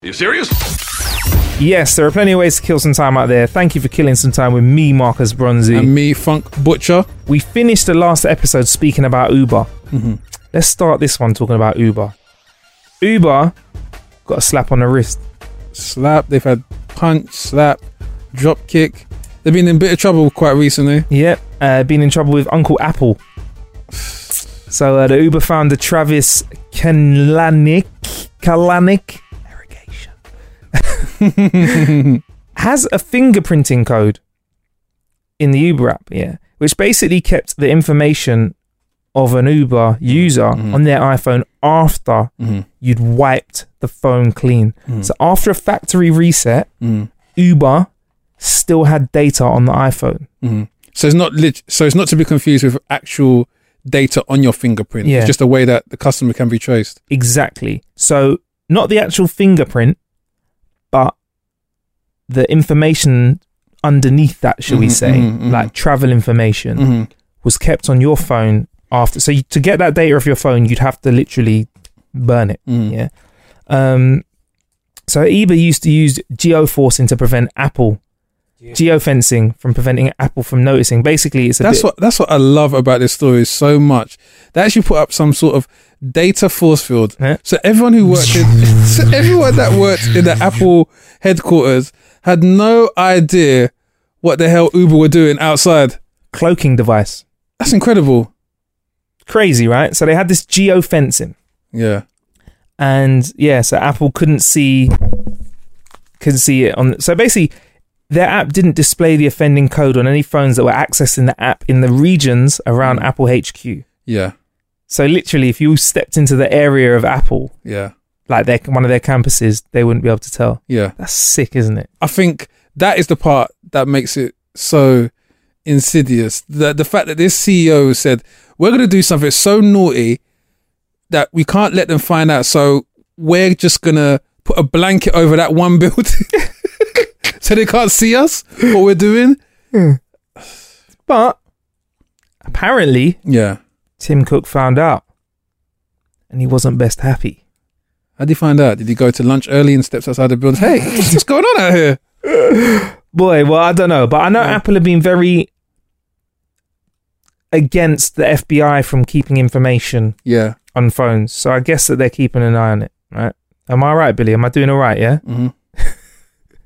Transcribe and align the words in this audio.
You 0.00 0.12
serious? 0.12 0.48
Yes, 1.60 1.96
there 1.96 2.06
are 2.06 2.12
plenty 2.12 2.30
of 2.30 2.38
ways 2.38 2.54
to 2.54 2.62
kill 2.62 2.78
some 2.78 2.92
time 2.92 3.18
out 3.18 3.26
there. 3.26 3.48
Thank 3.48 3.74
you 3.74 3.80
for 3.80 3.88
killing 3.88 4.14
some 4.14 4.30
time 4.30 4.52
with 4.52 4.62
me, 4.62 4.92
Marcus 4.92 5.32
Bronzy. 5.32 5.74
And 5.74 5.92
me, 5.92 6.12
Funk 6.14 6.46
Butcher. 6.62 7.04
we 7.26 7.40
finished 7.40 7.86
the 7.86 7.94
last 7.94 8.24
episode 8.24 8.68
speaking 8.68 9.04
about 9.04 9.32
Uber. 9.32 9.66
Mm-hmm. 9.90 10.14
Let's 10.52 10.68
start 10.68 11.00
this 11.00 11.18
one 11.18 11.34
talking 11.34 11.56
about 11.56 11.78
Uber. 11.80 12.14
Uber 13.02 13.52
got 14.24 14.38
a 14.38 14.40
slap 14.40 14.70
on 14.70 14.78
the 14.78 14.86
wrist. 14.86 15.18
Slap. 15.72 16.28
They've 16.28 16.44
had 16.44 16.62
punch, 16.86 17.30
slap, 17.30 17.80
drop 18.34 18.64
kick. 18.68 19.04
They've 19.42 19.52
been 19.52 19.66
in 19.66 19.76
a 19.76 19.78
bit 19.80 19.92
of 19.92 19.98
trouble 19.98 20.30
quite 20.30 20.52
recently. 20.52 21.06
Yep, 21.10 21.40
uh, 21.60 21.82
been 21.82 22.02
in 22.02 22.10
trouble 22.10 22.34
with 22.34 22.46
Uncle 22.52 22.78
Apple. 22.80 23.18
So 23.90 24.96
uh, 24.96 25.08
the 25.08 25.20
Uber 25.20 25.40
founder 25.40 25.74
Travis 25.74 26.44
Kalanick, 26.70 27.86
Kalanick, 28.40 29.18
irrigation, 29.18 29.27
has 32.56 32.86
a 32.86 32.98
fingerprinting 32.98 33.86
code 33.86 34.20
in 35.38 35.50
the 35.50 35.60
Uber 35.60 35.90
app. 35.90 36.08
Yeah, 36.10 36.36
which 36.58 36.76
basically 36.76 37.20
kept 37.20 37.56
the 37.56 37.70
information 37.70 38.54
of 39.14 39.34
an 39.34 39.46
Uber 39.46 39.98
user 40.00 40.50
mm-hmm. 40.50 40.74
on 40.74 40.84
their 40.84 41.00
iPhone 41.00 41.42
after 41.62 42.30
mm-hmm. 42.40 42.60
you'd 42.80 43.00
wiped 43.00 43.66
the 43.80 43.88
phone 43.88 44.32
clean. 44.32 44.74
Mm. 44.86 45.04
So 45.04 45.14
after 45.18 45.50
a 45.50 45.54
factory 45.54 46.10
reset, 46.10 46.68
mm. 46.80 47.10
Uber 47.34 47.88
still 48.36 48.84
had 48.84 49.10
data 49.10 49.44
on 49.44 49.64
the 49.64 49.72
iPhone. 49.72 50.26
Mm-hmm. 50.42 50.64
So 50.94 51.06
it's 51.06 51.14
not 51.14 51.32
lit- 51.32 51.62
so 51.68 51.84
it's 51.84 51.94
not 51.94 52.08
to 52.08 52.16
be 52.16 52.24
confused 52.24 52.64
with 52.64 52.78
actual 52.90 53.48
data 53.86 54.24
on 54.28 54.42
your 54.42 54.52
fingerprint. 54.52 55.08
Yeah. 55.08 55.18
It's 55.18 55.26
just 55.26 55.40
a 55.40 55.46
way 55.46 55.64
that 55.64 55.88
the 55.88 55.96
customer 55.96 56.32
can 56.32 56.48
be 56.48 56.58
traced. 56.58 57.00
Exactly. 57.10 57.82
So 57.96 58.38
not 58.68 58.88
the 58.88 58.98
actual 58.98 59.26
fingerprint, 59.26 59.98
but 60.90 61.14
the 62.28 62.50
information 62.50 63.40
underneath 63.84 64.40
that, 64.40 64.62
shall 64.62 64.78
we 64.78 64.86
Mhm, 64.86 64.90
say, 64.90 65.12
mhm, 65.12 65.38
mhm. 65.38 65.50
like 65.50 65.72
travel 65.72 66.10
information, 66.10 66.78
Mhm. 66.78 67.10
was 67.44 67.56
kept 67.58 67.88
on 67.88 68.00
your 68.00 68.16
phone 68.16 68.66
after. 68.90 69.20
So 69.20 69.30
you, 69.32 69.42
to 69.50 69.60
get 69.60 69.78
that 69.78 69.94
data 69.94 70.16
off 70.16 70.26
your 70.26 70.36
phone, 70.36 70.66
you'd 70.66 70.80
have 70.80 71.00
to 71.02 71.12
literally 71.12 71.68
burn 72.14 72.50
it. 72.50 72.60
Mm. 72.68 72.92
Yeah. 72.92 73.08
Um. 73.68 74.22
So 75.06 75.22
Uber 75.24 75.54
used 75.54 75.82
to 75.84 75.90
use 75.90 76.18
geofencing 76.34 77.08
to 77.08 77.16
prevent 77.16 77.50
Apple 77.56 78.00
geofencing 78.60 79.56
from 79.58 79.72
preventing 79.72 80.12
Apple 80.18 80.42
from 80.42 80.64
noticing. 80.64 81.02
Basically, 81.02 81.48
it's 81.48 81.60
a 81.60 81.62
That's 81.62 81.78
bit, 81.78 81.84
what 81.84 81.96
that's 81.98 82.18
what 82.18 82.30
I 82.30 82.36
love 82.38 82.74
about 82.74 82.98
this 83.00 83.12
story 83.12 83.44
so 83.44 83.78
much. 83.78 84.18
They 84.52 84.60
actually 84.62 84.82
put 84.82 84.98
up 84.98 85.12
some 85.12 85.32
sort 85.32 85.54
of 85.54 85.68
data 86.10 86.48
force 86.48 86.84
field. 86.84 87.16
So 87.42 87.58
everyone 87.64 87.92
who 87.92 88.06
worked 88.06 88.34
in 88.36 88.44
so 88.84 89.08
everyone 89.10 89.56
that 89.56 89.78
worked 89.78 90.06
in 90.16 90.24
the 90.24 90.36
Apple 90.40 90.90
headquarters 91.20 91.92
had 92.22 92.42
no 92.42 92.90
idea 92.96 93.70
what 94.20 94.38
the 94.38 94.48
hell 94.48 94.70
Uber 94.74 94.96
were 94.96 95.08
doing 95.08 95.38
outside. 95.38 95.98
cloaking 96.32 96.76
device. 96.76 97.24
That's 97.58 97.72
incredible. 97.72 98.34
Crazy, 99.26 99.68
right? 99.68 99.96
So 99.96 100.06
they 100.06 100.14
had 100.14 100.28
this 100.28 100.44
geo 100.44 100.80
fencing. 100.82 101.34
Yeah. 101.72 102.02
and 102.78 103.30
yeah, 103.36 103.60
so 103.60 103.76
Apple 103.76 104.10
couldn't 104.10 104.40
see 104.40 104.88
couldn't 106.20 106.38
see 106.38 106.64
it 106.64 106.76
on. 106.76 106.98
So 107.00 107.14
basically, 107.14 107.52
their 108.08 108.28
app 108.28 108.52
didn't 108.52 108.74
display 108.74 109.16
the 109.16 109.26
offending 109.26 109.68
code 109.68 109.96
on 109.96 110.06
any 110.06 110.22
phones 110.22 110.56
that 110.56 110.64
were 110.64 110.72
accessing 110.72 111.26
the 111.26 111.40
app 111.40 111.64
in 111.68 111.80
the 111.80 111.92
regions 111.92 112.60
around 112.66 112.98
hmm. 112.98 113.04
Apple 113.04 113.26
HQ. 113.26 113.84
Yeah. 114.06 114.32
So 114.88 115.04
literally, 115.06 115.48
if 115.50 115.60
you 115.60 115.76
stepped 115.76 116.16
into 116.16 116.34
the 116.34 116.50
area 116.52 116.96
of 116.96 117.04
Apple, 117.04 117.54
Yeah. 117.64 117.92
like 118.28 118.46
their 118.46 118.58
one 118.66 118.84
of 118.84 118.88
their 118.88 119.00
campuses, 119.00 119.62
they 119.72 119.84
wouldn't 119.84 120.02
be 120.02 120.08
able 120.08 120.18
to 120.18 120.30
tell. 120.30 120.62
Yeah. 120.66 120.92
That's 120.98 121.12
sick, 121.12 121.54
isn't 121.54 121.78
it? 121.78 121.88
I 122.00 122.06
think 122.06 122.48
that 122.74 122.98
is 122.98 123.06
the 123.06 123.16
part 123.16 123.50
that 123.72 123.86
makes 123.86 124.16
it 124.16 124.34
so 124.54 125.10
insidious. 125.64 126.40
The 126.48 126.72
the 126.72 126.84
fact 126.84 127.06
that 127.08 127.18
this 127.18 127.38
CEO 127.38 127.94
said 127.94 128.22
we're 128.56 128.70
going 128.70 128.80
to 128.80 128.86
do 128.86 129.02
something 129.02 129.30
so 129.30 129.60
naughty 129.60 130.20
that 131.10 131.28
we 131.32 131.44
can't 131.44 131.74
let 131.74 131.88
them 131.88 131.98
find 131.98 132.30
out. 132.30 132.46
So 132.46 132.86
we're 133.16 133.54
just 133.54 133.82
going 133.82 133.96
to 133.96 134.20
put 134.44 134.58
a 134.58 134.62
blanket 134.62 135.14
over 135.14 135.36
that 135.36 135.52
one 135.54 135.78
building 135.78 136.04
so 137.40 137.54
they 137.54 137.66
can't 137.66 137.90
see 137.90 138.14
us 138.16 138.42
what 138.62 138.82
we're 138.84 138.94
doing. 138.94 139.36
Hmm. 139.70 139.92
But 141.06 141.38
apparently, 142.42 143.18
Yeah. 143.24 143.58
Tim 143.98 144.24
Cook 144.24 144.46
found 144.46 144.78
out, 144.78 145.04
and 146.30 146.40
he 146.40 146.46
wasn't 146.46 146.78
best 146.78 147.00
happy. 147.00 147.44
How 148.18 148.24
did 148.24 148.30
he 148.30 148.34
find 148.34 148.60
out? 148.60 148.78
Did 148.78 148.88
he 148.88 148.94
go 148.94 149.10
to 149.10 149.22
lunch 149.22 149.48
early 149.50 149.74
and 149.74 149.84
steps 149.84 150.08
outside 150.08 150.28
the 150.28 150.36
building? 150.36 150.60
Hey, 150.60 150.78
what's 150.96 151.24
going 151.24 151.44
on 151.44 151.60
out 151.60 151.74
here? 151.74 151.98
Boy, 153.12 153.44
well, 153.44 153.60
I 153.60 153.72
don't 153.72 153.88
know, 153.88 154.06
but 154.06 154.18
I 154.20 154.28
know 154.28 154.40
Apple 154.42 154.74
have 154.74 154.82
been 154.82 155.00
very 155.00 155.48
against 157.52 158.16
the 158.16 158.24
FBI 158.24 158.84
from 158.84 159.04
keeping 159.04 159.36
information 159.38 160.14
Yeah. 160.24 160.54
on 160.74 160.90
phones. 160.90 161.32
So 161.32 161.50
I 161.52 161.60
guess 161.60 161.86
that 161.86 161.96
they're 161.96 162.10
keeping 162.10 162.42
an 162.42 162.54
eye 162.56 162.70
on 162.72 162.82
it, 162.82 162.92
right? 163.10 163.32
Am 163.68 163.82
I 163.84 163.94
right, 163.94 164.12
Billy? 164.16 164.34
Am 164.34 164.44
I 164.44 164.48
doing 164.50 164.68
all 164.70 164.76
right? 164.78 164.98
Yeah. 164.98 165.18
Mhm. 165.26 165.54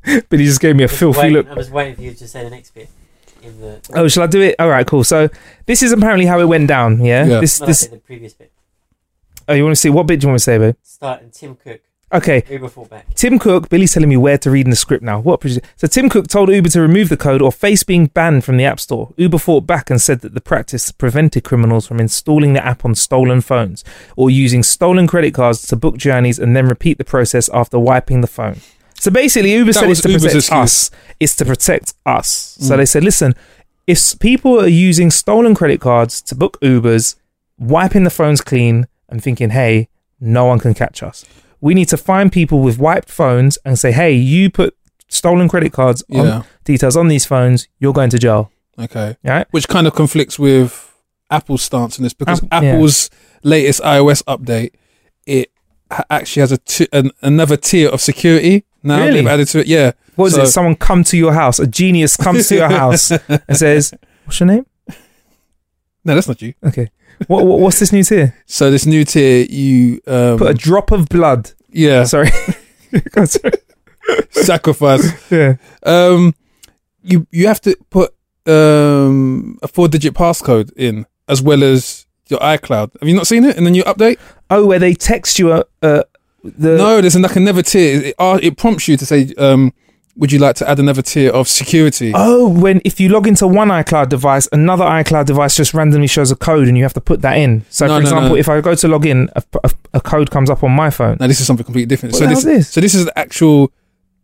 Billy 0.29 0.45
just 0.45 0.61
gave 0.61 0.75
me 0.77 0.83
a 0.85 0.87
was 0.87 0.99
filthy 0.99 1.19
waiting- 1.21 1.35
look. 1.35 1.49
I 1.49 1.55
was 1.55 1.71
waiting 1.71 1.95
for 1.97 2.03
you 2.03 2.15
to 2.15 2.29
say 2.29 2.43
the 2.45 2.51
next 2.51 2.75
bit. 2.75 2.89
In 3.43 3.61
the 3.61 3.81
Oh, 3.95 4.09
shall 4.09 4.23
I 4.23 4.27
do 4.27 4.41
it? 4.41 4.57
All 4.59 4.69
right, 4.69 4.87
cool. 4.87 5.05
So 5.05 5.29
this 5.67 5.83
is 5.83 5.93
apparently 5.93 6.27
how 6.27 6.41
it 6.41 6.47
went 6.47 6.69
down. 6.69 7.05
Yeah. 7.05 7.25
Yeah. 7.25 7.41
This 7.41 7.61
no, 7.61 7.67
this. 7.67 7.87
the 7.87 7.99
previous 7.99 8.35
bit. 8.35 8.53
Oh, 9.49 9.55
you 9.55 9.65
want 9.65 9.73
to 9.75 9.81
see 9.81 9.91
what 9.91 10.07
bit 10.07 10.21
do 10.21 10.27
you 10.27 10.29
want 10.29 10.39
to 10.39 10.45
say, 10.45 10.59
babe? 10.59 10.77
Starting 10.83 11.31
Tim 11.31 11.57
Cook, 11.57 11.81
Okay. 12.13 12.45
Uber 12.51 12.69
fought 12.69 12.91
back. 12.91 13.15
Tim 13.15 13.39
Cook, 13.39 13.71
Billy's 13.71 13.95
telling 13.95 14.09
me 14.09 14.19
where 14.19 14.37
to 14.39 14.51
read 14.51 14.67
in 14.67 14.71
the 14.71 14.77
script 14.77 15.03
now. 15.03 15.19
What? 15.19 15.43
So 15.77 15.87
Tim 15.87 16.11
Cook 16.11 16.29
told 16.29 16.51
Uber 16.51 16.69
to 16.71 16.81
remove 16.81 17.09
the 17.09 17.17
code 17.17 17.41
or 17.41 17.51
face 17.51 17.83
being 17.83 18.07
banned 18.07 18.45
from 18.45 18.59
the 18.59 18.65
App 18.67 18.79
Store. 18.79 19.15
Uber 19.17 19.39
fought 19.39 19.67
back 19.67 19.89
and 19.89 20.01
said 20.01 20.21
that 20.21 20.35
the 20.35 20.41
practice 20.41 20.93
prevented 20.93 21.45
criminals 21.45 21.87
from 21.87 22.01
installing 22.01 22.53
the 22.53 22.65
app 22.65 22.85
on 22.85 22.95
stolen 22.95 23.41
phones 23.41 23.83
or 24.15 24.29
using 24.29 24.63
stolen 24.63 25.07
credit 25.07 25.33
cards 25.33 25.63
to 25.63 25.77
book 25.77 25.97
journeys 25.97 26.39
and 26.39 26.55
then 26.55 26.67
repeat 26.67 26.99
the 26.99 27.05
process 27.05 27.49
after 27.49 27.79
wiping 27.79 28.21
the 28.21 28.27
phone. 28.27 28.61
So 29.03 29.11
basically, 29.11 29.53
Uber 29.55 29.73
That 29.73 29.81
said 29.81 29.91
it's 29.91 30.01
to 30.03 30.09
Uber's 30.11 30.23
protect 30.23 30.37
excuse. 30.37 30.53
us. 30.65 30.91
It's 31.19 31.35
to 31.37 31.45
protect 31.45 31.95
us. 32.07 32.57
So 32.61 32.75
Mm. 32.75 32.77
they 32.79 32.87
said, 32.87 33.03
listen, 33.03 33.35
if 33.89 34.17
people 34.21 34.61
are 34.61 34.69
using 34.69 35.11
stolen 35.11 35.57
credit 35.57 35.81
cards 35.81 36.23
to 36.23 36.37
book 36.37 36.57
Ubers, 36.63 37.17
wiping 37.59 38.05
the 38.05 38.11
phones 38.11 38.41
clean 38.41 38.87
and 39.09 39.21
thinking, 39.21 39.51
hey, 39.51 39.89
no 40.21 40.45
one 40.45 40.61
can 40.61 40.73
catch 40.73 41.03
us. 41.03 41.25
We 41.61 41.75
need 41.75 41.89
to 41.89 41.97
find 41.97 42.31
people 42.31 42.61
with 42.61 42.79
wiped 42.79 43.09
phones 43.11 43.59
and 43.65 43.77
say, 43.77 43.91
hey, 43.91 44.13
you 44.13 44.51
put 44.51 44.77
stolen 45.09 45.49
credit 45.49 45.73
cards 45.73 46.05
on 46.13 46.25
Yeah. 46.27 46.43
details 46.65 46.97
on 46.97 47.09
these 47.09 47.25
phones, 47.25 47.67
you're 47.81 47.93
going 47.93 48.11
to 48.11 48.21
jail. 48.21 48.53
Okay. 48.79 49.17
Right? 49.25 49.49
Which 49.51 49.67
kind 49.67 49.89
of 49.89 49.95
conflicts 49.97 50.39
with 50.39 50.93
Apple's 51.29 51.63
stance 51.63 51.99
on 51.99 52.05
this 52.05 52.15
because 52.15 52.41
App- 52.53 52.63
yeah. 52.63 52.71
Apple's 52.75 53.11
latest 53.43 53.81
iOS 53.83 54.23
update 54.29 54.71
it 55.27 55.51
actually 56.09 56.41
has 56.43 56.53
a 56.53 56.59
t- 56.59 56.89
an, 56.93 57.11
another 57.21 57.57
tier 57.57 57.89
of 57.89 58.01
security 58.01 58.65
now 58.83 58.99
Really? 58.99 59.13
they've 59.21 59.27
added 59.27 59.49
to 59.49 59.61
it. 59.61 59.67
Yeah. 59.67 59.93
What 60.17 60.27
is 60.27 60.35
So- 60.35 60.43
it? 60.43 60.47
Someone 60.47 60.77
come 60.77 61.05
to 61.05 61.17
your 61.17 61.33
house, 61.33 61.59
a 61.59 61.67
genius 61.67 62.17
comes 62.17 62.49
to 62.49 62.55
your 62.57 62.69
house 62.69 63.11
and 63.29 63.57
says, 63.57 63.95
what's 64.25 64.41
your 64.41 64.47
name? 64.49 64.67
No, 66.05 66.15
that's 66.15 66.29
not 66.29 66.43
you. 66.43 66.55
Okay. 66.65 66.91
what, 67.29 67.45
what 67.47 67.61
what's 67.61 67.79
this 67.79 67.93
new 67.93 68.03
tier? 68.03 68.35
So 68.47 68.71
this 68.71 68.87
new 68.87 69.05
tier, 69.05 69.47
you 69.49 70.01
um, 70.07 70.39
Put 70.39 70.51
a 70.51 70.55
drop 70.55 70.91
of 70.91 71.09
blood. 71.09 71.53
yeah 71.71 72.03
Sorry. 72.05 72.31
Sacrifice. 74.31 75.31
Yeah. 75.31 75.57
Um, 75.85 76.35
you 77.03 77.27
you 77.31 77.47
have 77.47 77.61
to 77.63 77.77
put 77.91 78.15
um 78.47 79.59
a 79.63 79.69
four 79.69 79.89
digit 79.89 80.15
passcode 80.15 80.73
in 80.77 81.07
as 81.29 81.41
well 81.43 81.63
as 81.63 82.07
your 82.29 82.41
iCloud. 82.41 82.91
Have 83.01 83.09
you 83.09 83.15
not 83.15 83.27
seen 83.27 83.45
it 83.45 83.57
in 83.57 83.65
the 83.65 83.71
new 83.71 83.85
update? 83.85 84.19
Oh, 84.51 84.67
where 84.67 84.79
they 84.79 84.95
text 84.95 85.39
you 85.39 85.53
a, 85.53 85.65
uh, 85.83 86.03
the 86.45 86.77
no, 86.77 87.01
there's 87.01 87.19
like 87.19 87.37
another 87.37 87.63
tier. 87.63 88.03
It, 88.07 88.15
uh, 88.19 88.39
it 88.43 88.57
prompts 88.57 88.89
you 88.89 88.97
to 88.97 89.07
say, 89.07 89.33
um, 89.39 89.73
"Would 90.17 90.33
you 90.33 90.39
like 90.39 90.57
to 90.57 90.69
add 90.69 90.79
another 90.79 91.03
tier 91.03 91.31
of 91.31 91.49
security?" 91.49 92.13
Oh, 92.15 92.49
when 92.49 92.81
if 92.85 92.99
you 93.01 93.09
log 93.09 93.27
into 93.27 93.47
one 93.47 93.69
iCloud 93.69 94.09
device, 94.09 94.49
another 94.53 94.85
iCloud 94.85 95.27
device 95.27 95.57
just 95.57 95.73
randomly 95.75 96.09
shows 96.09 96.31
a 96.31 96.37
code, 96.37 96.69
and 96.69 96.77
you 96.77 96.83
have 96.83 96.95
to 96.95 97.01
put 97.01 97.21
that 97.23 97.35
in. 97.39 97.65
So, 97.71 97.87
No, 97.87 97.95
for 97.95 98.01
no, 98.01 98.01
example, 98.03 98.29
no. 98.31 98.37
if 98.37 98.49
I 98.49 98.61
go 98.61 98.75
to 98.75 98.89
log 98.89 99.07
in, 99.07 99.29
a, 99.37 99.43
a, 99.65 99.71
a 99.95 100.01
code 100.01 100.31
comes 100.31 100.51
up 100.51 100.63
on 100.65 100.73
my 100.73 100.91
phone. 100.91 101.17
Now 101.21 101.27
this 101.29 101.41
is 101.41 101.47
something 101.47 101.65
completely 101.65 101.87
different. 101.87 102.15
What 102.15 102.19
so 102.21 102.27
this, 102.27 102.45
this? 102.45 102.71
so 102.71 102.81
this 102.81 102.95
is 102.95 103.05
the 103.05 103.17
actual 103.19 103.73